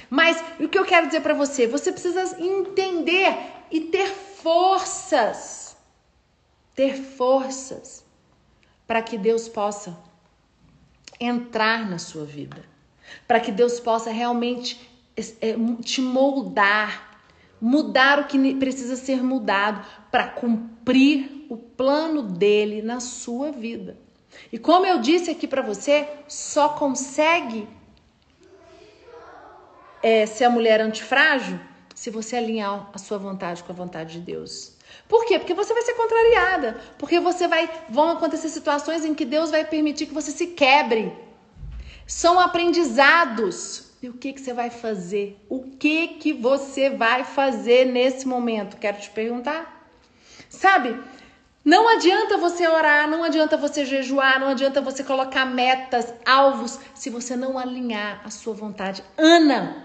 Mas 0.09 0.43
o 0.59 0.67
que 0.67 0.77
eu 0.77 0.85
quero 0.85 1.07
dizer 1.07 1.21
para 1.21 1.33
você? 1.33 1.67
Você 1.67 1.91
precisa 1.91 2.37
entender 2.39 3.35
e 3.71 3.81
ter 3.81 4.07
forças. 4.07 5.75
Ter 6.73 6.95
forças 6.95 8.05
para 8.85 9.01
que 9.01 9.17
Deus 9.17 9.47
possa 9.47 9.97
entrar 11.19 11.89
na 11.89 11.97
sua 11.97 12.25
vida. 12.25 12.63
Para 13.27 13.39
que 13.39 13.51
Deus 13.51 13.79
possa 13.79 14.11
realmente 14.11 14.89
é, 15.15 15.55
te 15.81 16.01
moldar, 16.01 17.21
mudar 17.59 18.19
o 18.19 18.25
que 18.25 18.55
precisa 18.55 18.95
ser 18.95 19.23
mudado 19.23 19.85
para 20.11 20.27
cumprir 20.27 21.45
o 21.49 21.57
plano 21.57 22.21
dele 22.21 22.81
na 22.81 22.99
sua 22.99 23.51
vida. 23.51 23.97
E 24.51 24.59
como 24.59 24.85
eu 24.85 24.99
disse 24.99 25.31
aqui 25.31 25.47
para 25.47 25.61
você, 25.61 26.07
só 26.27 26.69
consegue 26.69 27.67
é, 30.05 30.27
ser 30.27 30.43
a 30.43 30.51
mulher 30.51 30.79
antifrágil 30.81 31.59
se 31.95 32.11
você 32.11 32.35
alinhar 32.35 32.91
a 32.93 32.97
sua 32.99 33.17
vontade 33.17 33.63
com 33.63 33.71
a 33.71 33.75
vontade 33.75 34.19
de 34.19 34.19
Deus. 34.19 34.73
Por 35.09 35.25
quê? 35.25 35.39
Porque 35.39 35.55
você 35.55 35.73
vai 35.73 35.81
ser 35.81 35.95
contrariada. 35.95 36.79
Porque 36.99 37.19
você 37.19 37.47
vai. 37.47 37.67
Vão 37.89 38.11
acontecer 38.11 38.49
situações 38.49 39.03
em 39.03 39.15
que 39.15 39.25
Deus 39.25 39.49
vai 39.49 39.65
permitir 39.65 40.05
que 40.05 40.13
você 40.13 40.29
se 40.29 40.47
quebre. 40.47 41.11
São 42.05 42.39
aprendizados. 42.39 43.85
E 43.99 44.07
o 44.07 44.13
que, 44.13 44.33
que 44.33 44.41
você 44.41 44.53
vai 44.53 44.69
fazer? 44.69 45.43
O 45.49 45.63
que, 45.63 46.09
que 46.19 46.33
você 46.33 46.87
vai 46.91 47.23
fazer 47.23 47.85
nesse 47.85 48.27
momento? 48.27 48.77
Quero 48.77 48.99
te 48.99 49.09
perguntar. 49.09 49.89
Sabe? 50.47 50.99
Não 51.63 51.89
adianta 51.89 52.37
você 52.37 52.67
orar, 52.67 53.09
não 53.09 53.23
adianta 53.23 53.57
você 53.57 53.83
jejuar, 53.85 54.39
não 54.39 54.49
adianta 54.49 54.81
você 54.81 55.03
colocar 55.03 55.45
metas, 55.45 56.13
alvos, 56.23 56.79
se 56.93 57.09
você 57.09 57.35
não 57.35 57.57
alinhar 57.57 58.21
a 58.23 58.29
sua 58.29 58.53
vontade. 58.53 59.03
Ana, 59.17 59.84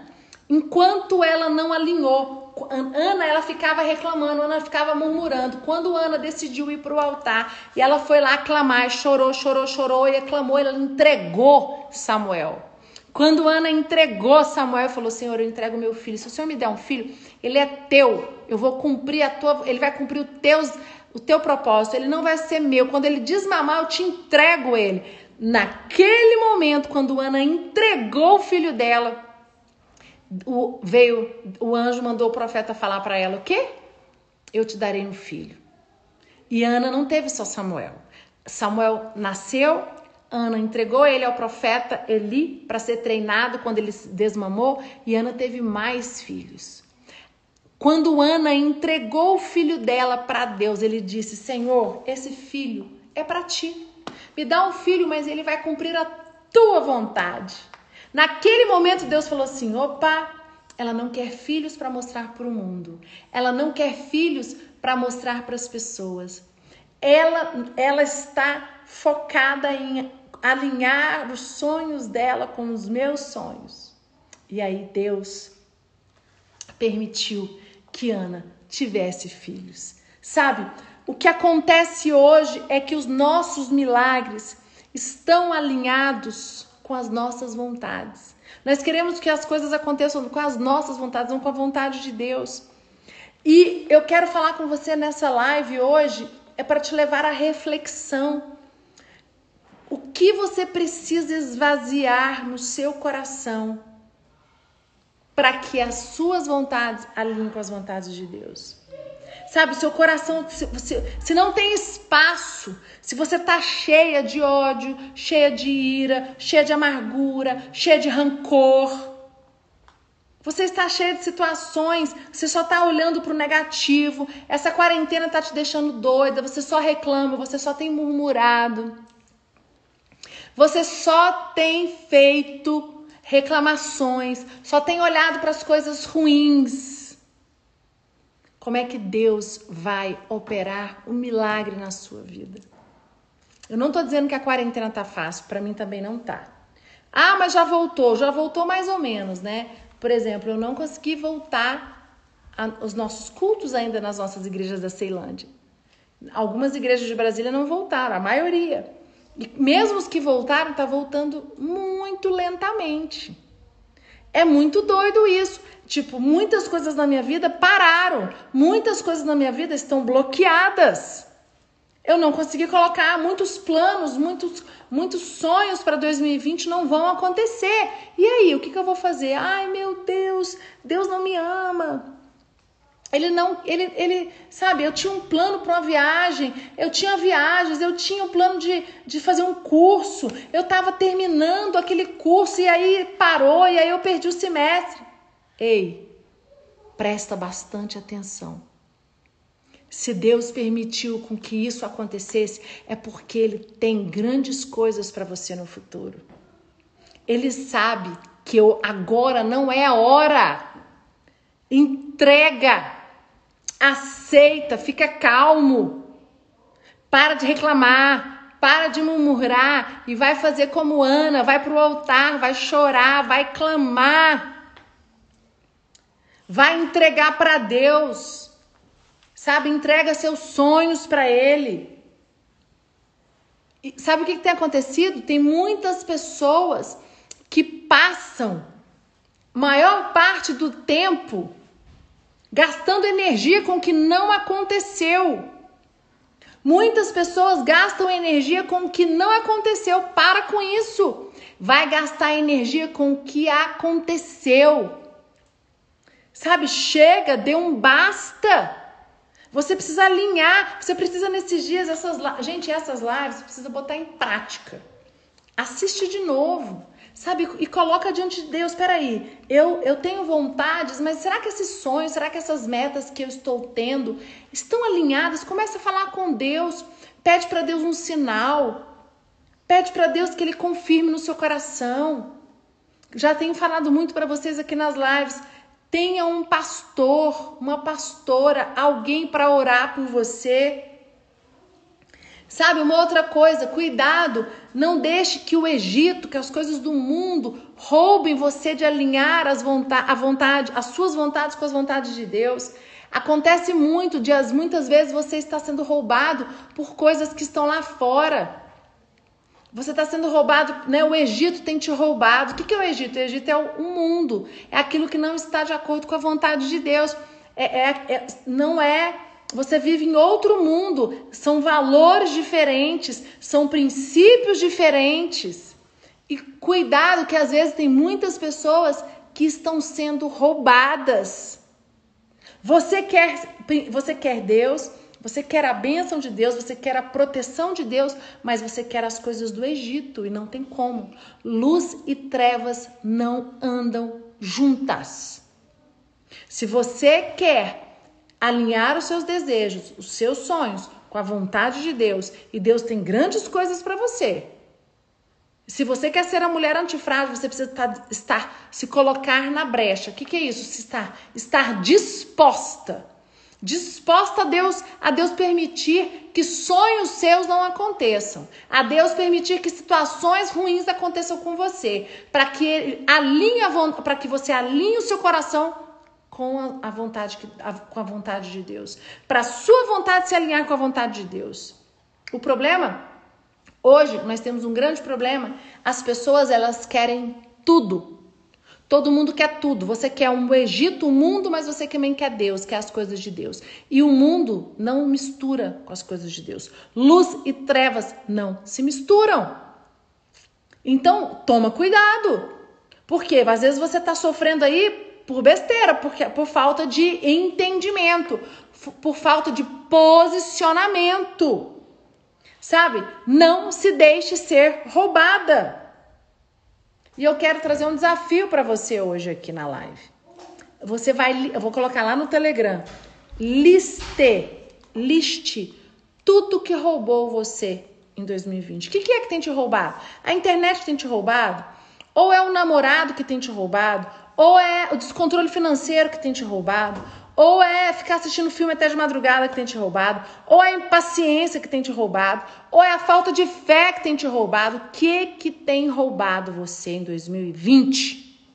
enquanto 0.51 1.23
ela 1.23 1.49
não 1.49 1.71
alinhou, 1.71 2.53
Ana 2.69 3.25
ela 3.25 3.41
ficava 3.41 3.81
reclamando, 3.81 4.41
Ana 4.41 4.59
ficava 4.59 4.93
murmurando. 4.93 5.57
Quando 5.59 5.95
Ana 5.95 6.17
decidiu 6.17 6.69
ir 6.69 6.79
para 6.79 6.93
o 6.93 6.99
altar 6.99 7.71
e 7.75 7.81
ela 7.81 7.97
foi 7.99 8.19
lá 8.19 8.37
clamar, 8.37 8.89
chorou, 8.89 9.33
chorou, 9.33 9.65
chorou 9.65 10.07
e 10.07 10.19
clamou, 10.21 10.57
ela 10.57 10.77
entregou 10.77 11.87
Samuel. 11.91 12.61
Quando 13.13 13.47
Ana 13.47 13.69
entregou 13.69 14.43
Samuel, 14.43 14.89
falou: 14.89 15.09
Senhor, 15.09 15.39
eu 15.39 15.47
entrego 15.47 15.77
meu 15.77 15.93
filho. 15.93 16.17
Se 16.17 16.27
o 16.27 16.29
Senhor 16.29 16.47
me 16.47 16.55
der 16.55 16.69
um 16.69 16.77
filho, 16.77 17.13
ele 17.41 17.57
é 17.57 17.65
teu. 17.65 18.27
Eu 18.47 18.57
vou 18.57 18.77
cumprir 18.77 19.21
a 19.21 19.29
tua, 19.29 19.61
ele 19.65 19.79
vai 19.79 19.91
cumprir 19.93 20.21
os 20.21 20.39
teus 20.41 20.71
o 21.13 21.19
teu 21.19 21.39
propósito, 21.39 21.95
ele 21.95 22.07
não 22.07 22.23
vai 22.23 22.37
ser 22.37 22.59
meu. 22.59 22.87
Quando 22.87 23.05
ele 23.05 23.19
desmamar, 23.19 23.81
eu 23.81 23.87
te 23.87 24.03
entrego 24.03 24.77
ele. 24.77 25.03
Naquele 25.39 26.37
momento, 26.37 26.87
quando 26.87 27.19
Ana 27.19 27.41
entregou 27.41 28.35
o 28.35 28.39
filho 28.39 28.73
dela, 28.73 29.30
o, 30.45 30.79
veio 30.81 31.29
o 31.59 31.75
anjo 31.75 32.01
mandou 32.01 32.29
o 32.29 32.31
profeta 32.31 32.73
falar 32.73 33.01
para 33.01 33.17
ela 33.17 33.37
o 33.37 33.41
quê? 33.41 33.69
Eu 34.53 34.65
te 34.65 34.77
darei 34.77 35.05
um 35.05 35.13
filho. 35.13 35.57
E 36.49 36.63
Ana 36.63 36.91
não 36.91 37.05
teve 37.05 37.29
só 37.29 37.45
Samuel. 37.45 37.93
Samuel 38.45 39.11
nasceu, 39.15 39.83
Ana 40.29 40.57
entregou 40.57 41.05
ele 41.05 41.25
ao 41.25 41.33
profeta 41.33 42.03
Eli 42.07 42.65
para 42.67 42.79
ser 42.79 42.97
treinado 42.97 43.59
quando 43.59 43.77
ele 43.77 43.91
desmamou, 44.11 44.81
e 45.05 45.15
Ana 45.15 45.33
teve 45.33 45.61
mais 45.61 46.21
filhos. 46.21 46.83
Quando 47.77 48.21
Ana 48.21 48.53
entregou 48.53 49.35
o 49.35 49.39
filho 49.39 49.79
dela 49.79 50.17
para 50.17 50.45
Deus, 50.45 50.81
ele 50.81 51.01
disse: 51.01 51.35
Senhor, 51.35 52.03
esse 52.05 52.29
filho 52.29 52.91
é 53.15 53.23
para 53.23 53.43
ti. 53.43 53.87
Me 54.37 54.45
dá 54.45 54.67
um 54.67 54.71
filho, 54.71 55.07
mas 55.07 55.27
ele 55.27 55.43
vai 55.43 55.61
cumprir 55.61 55.95
a 55.95 56.05
tua 56.05 56.79
vontade. 56.79 57.55
Naquele 58.13 58.65
momento, 58.65 59.05
Deus 59.05 59.27
falou 59.27 59.45
assim: 59.45 59.75
opa, 59.75 60.31
ela 60.77 60.93
não 60.93 61.09
quer 61.09 61.31
filhos 61.31 61.77
para 61.77 61.89
mostrar 61.89 62.33
para 62.33 62.47
o 62.47 62.51
mundo. 62.51 62.99
Ela 63.31 63.51
não 63.51 63.71
quer 63.71 63.93
filhos 63.93 64.55
para 64.81 64.95
mostrar 64.95 65.45
para 65.45 65.55
as 65.55 65.67
pessoas. 65.67 66.43
Ela, 67.01 67.71
ela 67.77 68.03
está 68.03 68.81
focada 68.85 69.71
em 69.73 70.11
alinhar 70.41 71.31
os 71.31 71.39
sonhos 71.39 72.07
dela 72.07 72.47
com 72.47 72.73
os 72.73 72.89
meus 72.89 73.19
sonhos. 73.19 73.93
E 74.49 74.59
aí 74.59 74.89
Deus 74.91 75.51
permitiu 76.77 77.59
que 77.91 78.11
Ana 78.11 78.45
tivesse 78.67 79.29
filhos. 79.29 79.95
Sabe, 80.21 80.69
o 81.05 81.13
que 81.13 81.27
acontece 81.27 82.11
hoje 82.11 82.63
é 82.69 82.79
que 82.79 82.95
os 82.95 83.05
nossos 83.05 83.69
milagres 83.69 84.57
estão 84.93 85.53
alinhados 85.53 86.67
com 86.91 86.95
as 86.95 87.07
nossas 87.07 87.55
vontades. 87.55 88.35
Nós 88.65 88.83
queremos 88.83 89.17
que 89.17 89.29
as 89.29 89.45
coisas 89.45 89.71
aconteçam 89.71 90.27
com 90.27 90.39
as 90.41 90.57
nossas 90.57 90.97
vontades, 90.97 91.31
não 91.31 91.39
com 91.39 91.47
a 91.47 91.53
vontade 91.53 92.03
de 92.03 92.11
Deus. 92.11 92.63
E 93.45 93.87
eu 93.89 94.01
quero 94.01 94.27
falar 94.27 94.57
com 94.57 94.67
você 94.67 94.93
nessa 94.93 95.29
live 95.29 95.79
hoje 95.79 96.29
é 96.57 96.63
para 96.63 96.81
te 96.81 96.93
levar 96.93 97.23
à 97.23 97.31
reflexão. 97.31 98.43
O 99.89 99.99
que 99.99 100.33
você 100.33 100.65
precisa 100.65 101.33
esvaziar 101.33 102.45
no 102.45 102.57
seu 102.57 102.91
coração 102.91 103.79
para 105.33 105.59
que 105.59 105.79
as 105.79 105.95
suas 105.95 106.45
vontades 106.45 107.07
alinhem 107.15 107.49
com 107.49 107.59
as 107.59 107.69
vontades 107.69 108.13
de 108.13 108.25
Deus. 108.25 108.80
Sabe, 109.51 109.75
seu 109.75 109.91
coração, 109.91 110.47
se, 110.49 110.65
se 111.19 111.33
não 111.33 111.51
tem 111.51 111.73
espaço, 111.73 112.73
se 113.01 113.13
você 113.15 113.37
tá 113.37 113.59
cheia 113.59 114.23
de 114.23 114.41
ódio, 114.41 114.97
cheia 115.13 115.51
de 115.51 115.69
ira, 115.69 116.33
cheia 116.39 116.63
de 116.63 116.71
amargura, 116.71 117.61
cheia 117.73 117.99
de 117.99 118.07
rancor, 118.07 118.89
você 120.41 120.63
está 120.63 120.87
cheia 120.87 121.15
de 121.15 121.25
situações, 121.25 122.15
você 122.31 122.47
só 122.47 122.61
está 122.61 122.85
olhando 122.85 123.19
para 123.21 123.33
o 123.33 123.37
negativo, 123.37 124.25
essa 124.47 124.71
quarentena 124.71 125.25
está 125.25 125.41
te 125.41 125.53
deixando 125.53 125.99
doida, 125.99 126.41
você 126.41 126.61
só 126.61 126.79
reclama, 126.79 127.35
você 127.35 127.59
só 127.59 127.73
tem 127.73 127.91
murmurado, 127.91 128.97
você 130.55 130.85
só 130.85 131.51
tem 131.53 131.93
feito 132.09 133.05
reclamações, 133.21 134.45
só 134.63 134.79
tem 134.79 135.01
olhado 135.01 135.41
para 135.41 135.51
as 135.51 135.61
coisas 135.61 136.05
ruins. 136.05 137.00
Como 138.61 138.77
é 138.77 138.85
que 138.85 138.99
Deus 138.99 139.59
vai 139.67 140.19
operar 140.29 141.01
um 141.07 141.13
milagre 141.13 141.75
na 141.75 141.89
sua 141.89 142.21
vida? 142.21 142.61
Eu 143.67 143.75
não 143.75 143.87
estou 143.87 144.03
dizendo 144.03 144.27
que 144.29 144.35
a 144.35 144.39
quarentena 144.39 144.87
tá 144.91 145.03
fácil, 145.03 145.45
para 145.45 145.59
mim 145.59 145.73
também 145.73 145.99
não 145.99 146.19
tá. 146.19 146.47
Ah, 147.11 147.37
mas 147.39 147.53
já 147.53 147.63
voltou, 147.63 148.15
já 148.15 148.29
voltou 148.29 148.67
mais 148.67 148.87
ou 148.87 148.99
menos, 148.99 149.41
né? 149.41 149.71
Por 149.99 150.11
exemplo, 150.11 150.51
eu 150.51 150.57
não 150.57 150.75
consegui 150.75 151.15
voltar 151.15 152.15
aos 152.55 152.93
nossos 152.93 153.31
cultos 153.31 153.73
ainda 153.73 153.99
nas 153.99 154.19
nossas 154.19 154.45
igrejas 154.45 154.79
da 154.79 154.89
Ceilândia. 154.89 155.49
Algumas 156.31 156.75
igrejas 156.75 157.07
de 157.07 157.15
Brasília 157.15 157.51
não 157.51 157.65
voltaram, 157.65 158.15
a 158.15 158.19
maioria. 158.19 158.93
E 159.39 159.49
mesmo 159.59 159.97
os 159.97 160.07
que 160.07 160.19
voltaram, 160.19 160.75
tá 160.75 160.85
voltando 160.85 161.51
muito 161.57 162.29
lentamente. 162.29 163.35
É 164.31 164.45
muito 164.45 164.83
doido 164.83 165.25
isso. 165.25 165.59
Tipo, 165.91 166.21
muitas 166.21 166.69
coisas 166.69 166.95
na 166.95 167.05
minha 167.05 167.21
vida 167.21 167.49
pararam. 167.49 168.29
Muitas 168.53 169.01
coisas 169.01 169.25
na 169.25 169.35
minha 169.35 169.51
vida 169.51 169.75
estão 169.75 170.05
bloqueadas. 170.05 171.27
Eu 172.01 172.17
não 172.17 172.31
consegui 172.31 172.65
colocar 172.65 173.19
muitos 173.19 173.57
planos, 173.57 174.15
muitos, 174.15 174.63
muitos 174.89 175.21
sonhos 175.21 175.83
para 175.83 175.97
2020 175.97 176.69
não 176.69 176.87
vão 176.87 177.07
acontecer. 177.07 177.89
E 178.17 178.25
aí, 178.25 178.55
o 178.55 178.61
que, 178.61 178.69
que 178.69 178.77
eu 178.77 178.85
vou 178.85 178.95
fazer? 178.95 179.33
Ai, 179.33 179.67
meu 179.67 180.05
Deus, 180.05 180.57
Deus 180.81 181.09
não 181.09 181.21
me 181.25 181.35
ama. 181.35 182.17
Ele 183.11 183.29
não, 183.29 183.57
ele, 183.65 183.91
ele, 183.97 184.31
sabe, 184.49 184.85
eu 184.85 184.93
tinha 184.93 185.11
um 185.11 185.19
plano 185.19 185.59
para 185.59 185.73
uma 185.73 185.85
viagem, 185.85 186.53
eu 186.77 186.89
tinha 186.89 187.17
viagens, 187.17 187.81
eu 187.81 187.97
tinha 187.97 188.23
um 188.23 188.29
plano 188.29 188.57
de, 188.59 188.85
de 189.05 189.19
fazer 189.19 189.43
um 189.43 189.55
curso, 189.55 190.29
eu 190.53 190.61
estava 190.61 190.93
terminando 190.93 191.75
aquele 191.75 192.05
curso 192.05 192.61
e 192.61 192.67
aí 192.69 193.13
parou 193.19 193.67
e 193.67 193.77
aí 193.77 193.89
eu 193.89 193.99
perdi 193.99 194.29
o 194.29 194.31
semestre. 194.31 195.10
Ei, 195.63 196.11
presta 196.97 197.35
bastante 197.35 197.95
atenção. 197.95 198.63
Se 199.87 200.11
Deus 200.11 200.49
permitiu 200.49 201.19
com 201.19 201.37
que 201.37 201.67
isso 201.67 201.85
acontecesse, 201.85 202.59
é 202.87 202.95
porque 202.95 203.37
Ele 203.37 203.59
tem 203.59 204.09
grandes 204.09 204.65
coisas 204.65 205.11
para 205.11 205.23
você 205.23 205.55
no 205.55 205.67
futuro. 205.67 206.19
Ele 207.27 207.51
sabe 207.51 208.09
que 208.43 208.57
eu, 208.57 208.79
agora 208.81 209.43
não 209.43 209.71
é 209.71 209.85
a 209.85 209.93
hora. 209.93 210.65
Entrega 211.69 212.95
aceita, 213.79 214.79
fica 214.79 215.07
calmo. 215.07 216.07
Para 217.07 217.35
de 217.35 217.45
reclamar, 217.45 218.57
para 218.59 218.87
de 218.87 218.99
murmurar 219.03 220.05
e 220.07 220.15
vai 220.15 220.33
fazer 220.33 220.71
como 220.71 221.03
Ana, 221.03 221.43
vai 221.43 221.63
para 221.63 221.71
o 221.71 221.77
altar, 221.77 222.39
vai 222.39 222.55
chorar, 222.55 223.27
vai 223.27 223.53
clamar. 223.53 224.60
Vai 226.51 226.81
entregar 226.81 227.37
para 227.37 227.59
Deus. 227.59 228.51
Sabe, 229.33 229.69
entrega 229.69 230.13
seus 230.13 230.39
sonhos 230.39 231.07
para 231.07 231.25
ele. 231.29 231.97
E 233.81 233.93
sabe 233.97 234.23
o 234.23 234.25
que, 234.25 234.35
que 234.35 234.41
tem 234.41 234.51
acontecido? 234.51 235.21
Tem 235.21 235.39
muitas 235.39 236.03
pessoas 236.03 236.97
que 237.49 237.63
passam 237.63 238.65
maior 239.53 240.11
parte 240.11 240.51
do 240.51 240.71
tempo 240.71 241.55
gastando 242.51 243.05
energia 243.05 243.61
com 243.61 243.77
o 243.77 243.81
que 243.81 243.93
não 243.93 244.29
aconteceu. 244.29 245.49
Muitas 246.61 247.13
pessoas 247.13 247.63
gastam 247.63 248.09
energia 248.09 248.65
com 248.65 248.87
o 248.87 248.89
que 248.89 249.05
não 249.05 249.31
aconteceu. 249.31 250.01
Para 250.13 250.41
com 250.41 250.61
isso. 250.61 251.31
Vai 251.57 251.89
gastar 251.89 252.33
energia 252.33 252.89
com 252.89 253.13
o 253.13 253.23
que 253.23 253.47
aconteceu. 253.47 255.00
Sabe, 256.41 256.67
chega, 256.67 257.37
dê 257.37 257.53
um 257.53 257.75
basta. 257.75 258.75
Você 259.51 259.75
precisa 259.75 260.05
alinhar, 260.05 260.79
você 260.81 260.95
precisa 260.95 261.29
nesses 261.29 261.63
dias 261.65 261.87
essas, 261.87 262.17
gente, 262.43 262.71
essas 262.71 262.99
lives, 262.99 263.35
você 263.35 263.43
precisa 263.43 263.69
botar 263.69 263.95
em 263.95 264.05
prática. 264.05 264.81
Assiste 265.55 266.07
de 266.07 266.21
novo. 266.21 266.83
Sabe? 267.13 267.47
E 267.59 267.67
coloca 267.67 268.11
diante 268.11 268.41
de 268.41 268.47
Deus, 268.47 268.73
peraí, 268.73 269.37
eu, 269.47 269.83
eu 269.83 269.97
tenho 269.97 270.23
vontades, 270.25 270.99
mas 270.99 271.17
será 271.17 271.39
que 271.41 271.49
esses 271.49 271.81
sonhos, 271.83 272.13
será 272.13 272.27
que 272.27 272.39
essas 272.39 272.65
metas 272.65 273.11
que 273.11 273.21
eu 273.21 273.27
estou 273.27 273.67
tendo 273.67 274.17
estão 274.51 274.83
alinhadas? 274.83 275.43
Começa 275.43 275.77
a 275.77 275.81
falar 275.81 276.07
com 276.09 276.33
Deus, 276.33 276.83
pede 277.23 277.45
para 277.45 277.61
Deus 277.61 277.83
um 277.83 277.93
sinal, 277.93 279.11
pede 279.67 279.91
para 279.91 280.07
Deus 280.07 280.31
que 280.31 280.43
Ele 280.43 280.53
confirme 280.53 281.11
no 281.11 281.19
seu 281.19 281.35
coração. 281.35 282.37
Já 283.13 283.35
tenho 283.35 283.53
falado 283.53 283.91
muito 283.91 284.11
para 284.11 284.25
vocês 284.25 284.57
aqui 284.57 284.75
nas 284.75 284.95
lives. 284.95 285.50
Tenha 285.91 286.25
um 286.25 286.45
pastor, 286.45 287.57
uma 287.59 287.79
pastora, 287.79 288.71
alguém 288.77 289.27
para 289.27 289.53
orar 289.53 289.93
por 289.93 290.05
você. 290.05 290.85
Sabe, 292.47 292.79
uma 292.79 292.99
outra 292.99 293.23
coisa, 293.23 293.67
cuidado, 293.67 294.47
não 294.73 294.99
deixe 294.99 295.39
que 295.39 295.57
o 295.57 295.67
Egito, 295.67 296.29
que 296.29 296.37
as 296.37 296.49
coisas 296.49 296.79
do 296.79 296.93
mundo 296.93 297.61
roubem 297.75 298.35
você 298.35 298.73
de 298.73 298.85
alinhar 298.85 299.47
as 299.47 299.61
vontade, 299.61 300.09
a 300.09 300.15
vontade, 300.15 300.71
as 300.73 300.87
suas 300.87 301.13
vontades 301.13 301.57
com 301.57 301.65
as 301.65 301.71
vontades 301.73 302.15
de 302.15 302.25
Deus. 302.25 302.73
Acontece 303.11 303.73
muito, 303.73 304.19
dias, 304.19 304.53
muitas 304.53 304.87
vezes 304.87 305.11
você 305.11 305.35
está 305.35 305.59
sendo 305.59 305.83
roubado 305.83 306.47
por 306.73 306.95
coisas 306.95 307.33
que 307.33 307.43
estão 307.43 307.65
lá 307.65 307.81
fora. 307.81 308.60
Você 309.73 309.91
está 309.91 310.05
sendo 310.05 310.29
roubado, 310.29 310.89
né? 310.89 311.03
O 311.03 311.15
Egito 311.15 311.61
tem 311.61 311.77
te 311.79 311.89
roubado. 311.91 312.51
O 312.51 312.55
que, 312.55 312.63
que 312.63 312.73
é 312.73 312.77
o 312.77 312.83
Egito? 312.83 313.15
O 313.15 313.21
Egito 313.21 313.49
é 313.49 313.55
o 313.55 313.83
mundo, 313.83 314.47
é 314.69 314.77
aquilo 314.77 315.07
que 315.07 315.17
não 315.17 315.35
está 315.35 315.63
de 315.63 315.71
acordo 315.71 316.07
com 316.07 316.15
a 316.15 316.17
vontade 316.17 316.67
de 316.67 316.79
Deus. 316.79 317.15
É, 317.55 317.65
é, 317.65 317.89
é 318.09 318.27
não 318.45 318.81
é 318.81 319.15
você 319.53 319.79
vive 319.79 320.05
em 320.05 320.15
outro 320.15 320.63
mundo, 320.63 321.27
são 321.31 321.61
valores 321.61 322.31
diferentes, 322.31 323.23
são 323.39 323.67
princípios 323.67 324.59
diferentes. 324.59 325.75
E 326.29 326.37
cuidado 326.37 327.25
que 327.25 327.35
às 327.35 327.51
vezes 327.51 327.73
tem 327.73 327.89
muitas 327.89 328.37
pessoas 328.37 329.03
que 329.33 329.45
estão 329.45 329.81
sendo 329.81 330.27
roubadas. 330.27 331.59
Você 332.63 333.01
quer, 333.01 333.57
você 333.89 334.15
quer 334.15 334.41
Deus, 334.41 334.89
você 335.21 335.43
quer 335.43 335.63
a 335.65 335.73
bênção 335.73 336.19
de 336.19 336.31
Deus, 336.31 336.55
você 336.55 336.75
quer 336.75 336.97
a 336.97 337.03
proteção 337.03 337.73
de 337.73 337.83
Deus, 337.83 338.17
mas 338.41 338.61
você 338.61 338.83
quer 338.83 339.03
as 339.03 339.19
coisas 339.19 339.51
do 339.51 339.63
Egito 339.63 340.25
e 340.25 340.31
não 340.31 340.47
tem 340.47 340.63
como. 340.63 341.11
Luz 341.45 341.95
e 342.07 342.15
trevas 342.15 342.89
não 343.03 343.53
andam 343.61 344.23
juntas. 344.39 345.43
Se 346.49 346.65
você 346.65 347.21
quer 347.37 347.87
alinhar 348.39 348.97
os 348.97 349.05
seus 349.05 349.23
desejos, 349.23 349.93
os 349.95 350.11
seus 350.11 350.39
sonhos 350.39 350.89
com 351.07 351.19
a 351.19 351.21
vontade 351.21 351.83
de 351.83 351.93
Deus 351.93 352.33
e 352.51 352.59
Deus 352.59 352.81
tem 352.81 353.03
grandes 353.03 353.47
coisas 353.47 353.83
para 353.83 353.95
você. 353.95 354.47
Se 355.67 355.83
você 355.83 356.09
quer 356.09 356.23
ser 356.23 356.41
a 356.41 356.49
mulher 356.49 356.75
antifrágil, 356.75 357.35
você 357.35 357.47
precisa 357.47 357.69
estar, 357.69 358.07
estar 358.09 358.69
se 358.71 358.87
colocar 358.87 359.51
na 359.51 359.65
brecha. 359.65 360.09
O 360.09 360.13
que, 360.13 360.25
que 360.25 360.35
é 360.35 360.41
isso? 360.41 360.63
Se 360.63 360.81
estar, 360.81 361.17
estar 361.35 361.81
disposta. 361.81 363.10
Disposta 363.61 364.41
a 364.41 364.45
Deus, 364.45 364.83
a 364.99 365.11
Deus 365.11 365.31
permitir 365.31 366.31
que 366.33 366.43
sonhos 366.43 367.09
seus 367.11 367.45
não 367.45 367.61
aconteçam. 367.63 368.47
A 368.67 368.81
Deus 368.81 369.13
permitir 369.13 369.59
que 369.59 369.69
situações 369.69 370.49
ruins 370.49 370.87
aconteçam 370.87 371.37
com 371.37 371.55
você, 371.55 372.07
para 372.31 372.47
que 372.47 373.03
alinhe 373.05 373.61
para 374.03 374.15
que 374.15 374.27
você 374.27 374.51
alinhe 374.51 374.97
o 374.97 375.01
seu 375.01 375.19
coração 375.19 375.75
com 376.27 376.79
a 376.81 376.89
vontade, 376.89 377.37
com 377.91 377.99
a 377.99 378.03
vontade 378.03 378.51
de 378.51 378.63
Deus. 378.63 378.97
Para 379.27 379.41
a 379.41 379.43
sua 379.43 379.85
vontade 379.85 380.29
se 380.29 380.33
alinhar 380.33 380.65
com 380.65 380.73
a 380.73 380.77
vontade 380.77 381.21
de 381.21 381.27
Deus. 381.27 381.75
O 382.33 382.39
problema, 382.39 383.03
hoje, 383.83 384.17
nós 384.23 384.39
temos 384.39 384.65
um 384.65 384.73
grande 384.73 385.01
problema. 385.03 385.53
As 385.85 386.01
pessoas, 386.01 386.49
elas 386.49 386.87
querem 386.87 387.35
tudo. 387.63 388.20
Todo 388.91 389.09
mundo 389.09 389.31
quer 389.31 389.61
tudo. 389.61 389.85
Você 389.85 390.09
quer 390.09 390.29
um 390.29 390.53
Egito, 390.53 391.07
um 391.07 391.11
mundo, 391.11 391.49
mas 391.49 391.65
você 391.65 391.87
também 391.87 392.13
quer 392.13 392.29
Deus, 392.29 392.65
quer 392.65 392.75
as 392.75 392.91
coisas 392.91 393.21
de 393.21 393.31
Deus. 393.31 393.61
E 393.89 394.03
o 394.03 394.09
mundo 394.09 394.75
não 394.77 395.07
mistura 395.07 395.81
com 395.85 395.93
as 395.93 396.03
coisas 396.03 396.29
de 396.29 396.41
Deus. 396.41 396.69
Luz 396.93 397.37
e 397.45 397.53
trevas 397.53 398.13
não 398.27 398.59
se 398.65 398.83
misturam. 398.83 399.55
Então, 400.83 401.41
toma 401.47 401.71
cuidado. 401.71 402.49
Porque 403.07 403.37
às 403.47 403.61
vezes 403.61 403.79
você 403.79 403.97
está 403.97 404.13
sofrendo 404.13 404.65
aí 404.65 405.23
por 405.25 405.41
besteira, 405.41 405.95
porque, 405.95 406.25
por 406.25 406.45
falta 406.45 406.85
de 406.85 407.25
entendimento, 407.25 408.37
por 409.01 409.15
falta 409.15 409.53
de 409.53 409.63
posicionamento. 409.89 411.77
Sabe? 412.59 413.01
Não 413.25 413.71
se 413.71 413.93
deixe 413.93 414.35
ser 414.35 414.81
roubada. 414.87 415.80
E 417.17 417.25
eu 417.25 417.35
quero 417.35 417.59
trazer 417.59 417.85
um 417.85 417.93
desafio 417.93 418.47
para 418.47 418.63
você 418.63 419.01
hoje 419.01 419.29
aqui 419.29 419.51
na 419.51 419.67
live. 419.67 419.99
Você 420.81 421.11
vai, 421.11 421.51
eu 421.53 421.59
vou 421.59 421.71
colocar 421.71 422.03
lá 422.03 422.15
no 422.15 422.27
Telegram. 422.27 422.83
Liste, 423.37 424.49
liste 424.95 425.77
tudo 426.23 426.61
que 426.61 426.73
roubou 426.73 427.29
você 427.29 427.83
em 428.15 428.23
2020. 428.23 428.87
O 428.87 428.91
que, 428.91 428.99
que 428.99 429.11
é 429.11 429.19
que 429.21 429.29
tem 429.29 429.41
te 429.41 429.49
roubado? 429.49 429.95
A 430.23 430.33
internet 430.33 430.85
tem 430.85 430.95
te 430.95 431.05
roubado? 431.05 431.65
Ou 432.15 432.31
é 432.31 432.41
o 432.41 432.51
namorado 432.51 433.13
que 433.13 433.25
tem 433.25 433.39
te 433.39 433.51
roubado? 433.51 434.07
Ou 434.37 434.57
é 434.57 434.89
o 434.93 434.95
descontrole 434.95 435.49
financeiro 435.49 436.09
que 436.09 436.21
tem 436.21 436.31
te 436.31 436.45
roubado, 436.45 437.03
ou 437.41 437.63
é 437.63 437.91
ficar 437.91 438.17
assistindo 438.17 438.51
filme 438.51 438.73
até 438.73 438.87
de 438.87 438.95
madrugada 438.95 439.49
que 439.49 439.55
tem 439.55 439.65
te 439.65 439.75
roubado, 439.75 440.23
ou 440.45 440.63
é 440.63 440.67
a 440.67 440.75
impaciência 440.75 441.59
que 441.59 441.67
tem 441.67 441.81
te 441.81 441.91
roubado, 441.91 442.45
ou 442.69 442.83
é 442.83 442.91
a 442.91 442.99
falta 442.99 443.31
de 443.31 443.47
fé 443.47 443.91
que 443.93 444.03
tem 444.03 444.15
te 444.15 444.27
roubado. 444.27 444.77
O 444.77 444.81
que 444.91 445.25
que 445.25 445.49
tem 445.49 445.89
roubado 445.89 446.51
você 446.51 446.91
em 446.91 447.03
2020? 447.03 448.47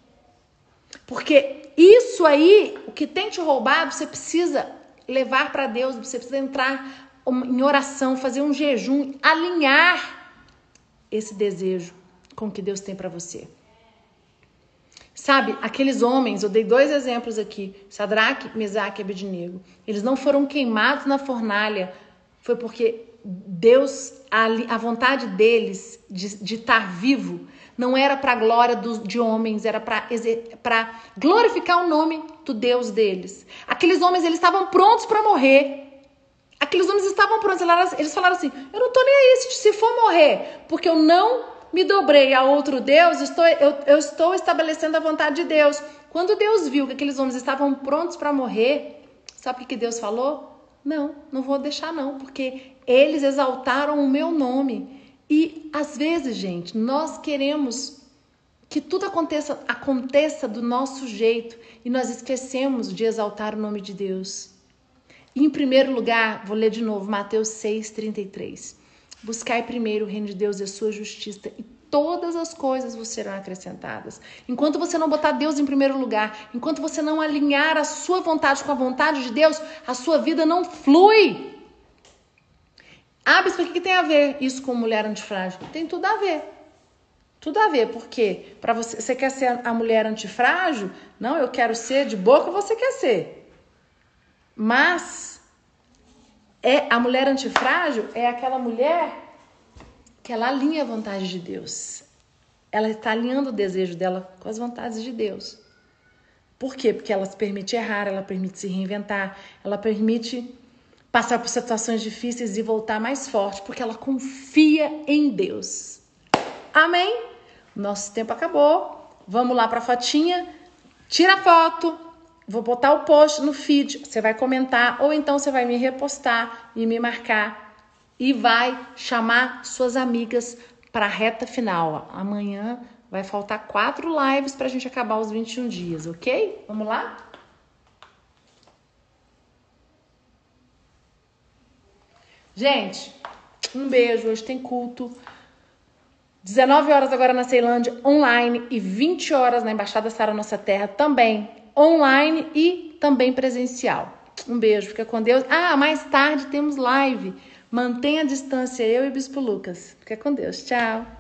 Porque 1.05 1.73
isso 1.77 2.25
aí, 2.25 2.79
o 2.87 2.93
que 2.93 3.09
tem 3.09 3.29
te 3.29 3.41
roubado, 3.41 3.93
você 3.93 4.07
precisa 4.07 4.71
levar 5.09 5.51
para 5.51 5.67
Deus, 5.67 5.97
você 5.97 6.19
precisa 6.19 6.39
entrar 6.39 7.11
em 7.27 7.63
oração, 7.65 8.17
fazer 8.17 8.41
um 8.41 8.53
jejum, 8.53 9.15
alinhar 9.21 10.31
esse 11.11 11.35
desejo 11.35 11.93
com 12.37 12.47
o 12.47 12.53
que 12.53 12.63
Deus 12.63 12.79
tem 12.79 12.95
para 12.95 13.09
você. 13.09 13.49
Sabe, 15.17 15.57
aqueles 15.63 16.03
homens, 16.03 16.43
eu 16.43 16.49
dei 16.51 16.63
dois 16.63 16.91
exemplos 16.91 17.39
aqui, 17.39 17.75
Sadraque, 17.89 18.57
Mesaque 18.57 19.01
e 19.01 19.03
Abednego. 19.03 19.63
Eles 19.89 20.03
não 20.03 20.15
foram 20.15 20.45
queimados 20.45 21.07
na 21.07 21.17
fornalha, 21.17 21.91
foi 22.43 22.55
porque 22.55 23.07
Deus, 23.25 24.13
a, 24.31 24.45
a 24.75 24.77
vontade 24.77 25.27
deles 25.29 25.99
de, 26.11 26.37
de 26.37 26.55
estar 26.57 26.93
vivo, 26.99 27.49
não 27.79 27.97
era 27.97 28.15
para 28.15 28.33
a 28.33 28.37
glória 28.37 28.77
dos, 28.77 29.03
de 29.03 29.19
homens, 29.19 29.65
era 29.65 29.81
para 29.81 31.01
glorificar 31.17 31.83
o 31.83 31.89
nome 31.89 32.23
do 32.45 32.53
Deus 32.53 32.91
deles. 32.91 33.47
Aqueles 33.67 34.03
homens, 34.03 34.23
eles 34.23 34.37
estavam 34.37 34.67
prontos 34.67 35.07
para 35.07 35.23
morrer. 35.23 36.03
Aqueles 36.61 36.89
homens 36.91 37.07
estavam 37.07 37.41
prontos, 37.41 37.63
eles 37.99 38.13
falaram 38.13 38.37
assim: 38.37 38.53
Eu 38.71 38.81
não 38.81 38.93
tô 38.93 39.03
nem 39.03 39.15
aí 39.15 39.37
se, 39.51 39.73
for 39.73 39.95
morrer, 39.97 40.61
porque 40.69 40.89
eu 40.89 40.97
não 40.97 41.56
me 41.77 41.85
dobrei 41.85 42.33
a 42.33 42.43
outro 42.43 42.81
Deus, 42.81 43.21
estou, 43.21 43.47
eu, 43.47 43.73
eu 43.87 43.99
estou 43.99 44.35
estabelecendo 44.35 44.97
a 44.97 45.01
vontade 45.01 45.43
de 45.43 45.45
Deus. 45.45 45.79
Quando 46.09 46.35
Deus 46.35 46.67
viu 46.67 46.87
que 46.87 46.95
aqueles 46.95 47.19
homens 47.19 47.35
estavam 47.35 47.75
prontos 47.75 48.17
para 48.17 48.33
morrer, 48.33 49.05
sabe 49.37 49.63
o 49.63 49.67
que 49.67 49.77
Deus 49.77 49.99
falou? 49.99 50.59
Não, 50.83 51.15
não 51.31 51.43
vou 51.43 51.59
deixar 51.59 51.93
não, 51.93 52.17
porque 52.17 52.73
eles 52.87 53.23
exaltaram 53.23 54.03
o 54.03 54.09
meu 54.09 54.31
nome. 54.31 54.89
E 55.29 55.69
às 55.71 55.99
vezes, 55.99 56.37
gente, 56.37 56.79
nós 56.79 57.19
queremos 57.19 58.01
que 58.71 58.81
tudo 58.81 59.05
aconteça, 59.05 59.63
aconteça 59.69 60.49
do 60.49 60.63
nosso 60.63 61.07
jeito 61.07 61.59
e 61.85 61.91
nós 61.91 62.09
esquecemos 62.09 62.91
de 62.91 63.05
exaltar 63.05 63.55
o 63.55 63.61
nome 63.61 63.83
de 63.83 63.93
Deus. 63.93 64.49
E, 65.35 65.45
em 65.45 65.51
primeiro 65.51 65.93
lugar, 65.93 66.47
vou 66.47 66.57
ler 66.57 66.71
de 66.71 66.81
novo 66.81 67.11
Mateus 67.11 67.49
6:33. 67.49 68.76
Buscai 69.27 69.61
primeiro 69.65 70.05
o 70.05 70.09
reino 70.09 70.29
de 70.29 70.35
Deus 70.35 70.61
e 70.61 70.63
a 70.63 70.69
sua 70.69 70.93
justiça, 70.93 71.49
e 71.59 71.65
todas 71.91 72.37
as 72.37 72.55
coisas 72.55 72.95
vos 72.95 73.09
serão 73.09 73.35
acrescentadas. 73.35 74.21
Enquanto 74.49 74.79
você 74.79 74.97
não 74.97 75.09
botar 75.09 75.33
Deus 75.33 75.59
em 75.59 75.67
primeiro 75.67 75.99
lugar, 75.99 76.49
enquanto 76.55 76.81
você 76.81 77.03
não 77.03 77.21
alinhar 77.21 77.77
a 77.77 77.83
sua 77.83 78.21
vontade 78.21 78.63
com 78.63 78.71
a 78.71 78.77
vontade 78.77 79.25
de 79.25 79.33
Deus, 79.33 79.61
a 79.85 79.95
sua 79.95 80.19
vida 80.19 80.47
não 80.47 80.65
flui. 80.65 81.59
Ah, 83.25 83.43
mas 83.43 83.57
por 83.57 83.67
que 83.67 83.81
tem 83.81 83.95
a 83.95 84.03
ver 84.03 84.37
isso 84.41 84.63
com 84.63 84.77
mulher 84.77 85.05
antifrágil? 85.05 85.59
Tem 85.73 85.89
tudo 85.89 86.05
a 86.05 86.19
ver. 86.19 86.45
Tudo 87.41 87.59
a 87.59 87.69
ver, 87.69 87.89
porque 87.89 88.55
para 88.61 88.73
você, 88.73 89.01
você 89.01 89.17
quer 89.17 89.31
ser 89.31 89.61
a 89.65 89.75
mulher 89.75 90.07
antifrágil? 90.07 90.89
Não, 91.19 91.37
eu 91.37 91.49
quero 91.49 91.75
ser 91.75 92.07
de 92.07 92.17
boca, 92.17 92.49
você 92.53 92.77
quer 92.77 92.93
ser. 92.93 93.51
Mas 94.55 95.36
é 96.67 96.85
a 96.91 96.99
mulher 96.99 97.29
antifrágil 97.29 98.09
é 98.13 98.27
aquela 98.27 98.59
mulher 98.59 99.17
que 100.21 100.33
ela 100.33 100.49
alinha 100.49 100.83
a 100.83 100.85
vontade 100.85 101.29
de 101.29 101.39
Deus. 101.39 102.03
Ela 102.73 102.91
está 102.91 103.13
alinhando 103.13 103.51
o 103.51 103.53
desejo 103.53 103.95
dela 103.95 104.35
com 104.41 104.49
as 104.49 104.59
vontades 104.59 105.01
de 105.01 105.13
Deus. 105.13 105.61
Por 106.59 106.75
quê? 106.75 106.93
Porque 106.93 107.13
ela 107.13 107.25
se 107.25 107.37
permite 107.37 107.77
errar, 107.77 108.09
ela 108.09 108.21
permite 108.21 108.59
se 108.59 108.67
reinventar, 108.67 109.39
ela 109.63 109.79
permite 109.79 110.53
passar 111.13 111.39
por 111.39 111.49
situações 111.49 112.03
difíceis 112.03 112.59
e 112.59 112.63
voltar 112.63 112.99
mais 112.99 113.29
forte, 113.29 113.63
porque 113.63 113.81
ela 113.81 113.95
confia 113.95 115.05
em 115.07 115.31
Deus. 115.31 116.01
Amém? 116.75 117.27
Nosso 117.77 118.13
tempo 118.13 118.33
acabou. 118.33 119.09
Vamos 119.29 119.57
lá 119.57 119.69
para 119.69 119.79
a 119.79 119.83
fotinha. 119.83 120.49
Tira 121.09 121.35
a 121.35 121.39
foto. 121.39 122.06
Vou 122.49 122.63
botar 122.63 122.93
o 122.93 123.01
post 123.01 123.43
no 123.43 123.53
feed. 123.53 123.99
Você 123.99 124.21
vai 124.21 124.33
comentar 124.35 125.03
ou 125.03 125.13
então 125.13 125.39
você 125.39 125.51
vai 125.51 125.65
me 125.65 125.77
repostar 125.77 126.71
e 126.77 126.87
me 126.87 127.01
marcar 127.01 127.75
e 128.19 128.33
vai 128.33 128.79
chamar 128.95 129.65
suas 129.65 129.97
amigas 129.97 130.57
para 130.93 131.07
a 131.07 131.09
reta 131.09 131.47
final. 131.47 132.09
Amanhã 132.13 132.81
vai 133.11 133.25
faltar 133.25 133.67
quatro 133.67 134.09
lives 134.09 134.55
para 134.55 134.67
a 134.67 134.71
gente 134.71 134.87
acabar 134.87 135.19
os 135.19 135.31
21 135.31 135.69
dias, 135.69 136.07
ok? 136.07 136.65
Vamos 136.69 136.87
lá? 136.87 137.17
Gente, 142.55 143.13
um 143.75 143.89
beijo. 143.89 144.29
Hoje 144.29 144.43
tem 144.43 144.59
culto. 144.59 145.15
19 146.43 146.93
horas 146.93 147.13
agora 147.13 147.33
na 147.33 147.43
Ceilândia, 147.43 148.01
online, 148.05 148.67
e 148.71 148.79
20 148.79 149.35
horas 149.35 149.65
na 149.65 149.73
Embaixada 149.73 150.09
Sara 150.09 150.33
Nossa 150.33 150.57
Terra, 150.57 150.87
também 150.87 151.51
online 151.77 152.47
e 152.55 152.97
também 153.01 153.33
presencial. 153.33 154.17
Um 154.49 154.59
beijo, 154.59 154.89
fica 154.89 155.05
com 155.05 155.21
Deus. 155.21 155.45
Ah, 155.49 155.77
mais 155.77 156.05
tarde 156.05 156.47
temos 156.47 156.77
live. 156.77 157.35
Mantenha 157.71 158.23
a 158.23 158.27
distância, 158.27 158.85
eu 158.85 159.05
e 159.05 159.09
o 159.09 159.13
Bispo 159.13 159.41
Lucas. 159.41 159.97
Fica 160.01 160.17
com 160.17 160.33
Deus. 160.33 160.65
Tchau. 160.65 161.16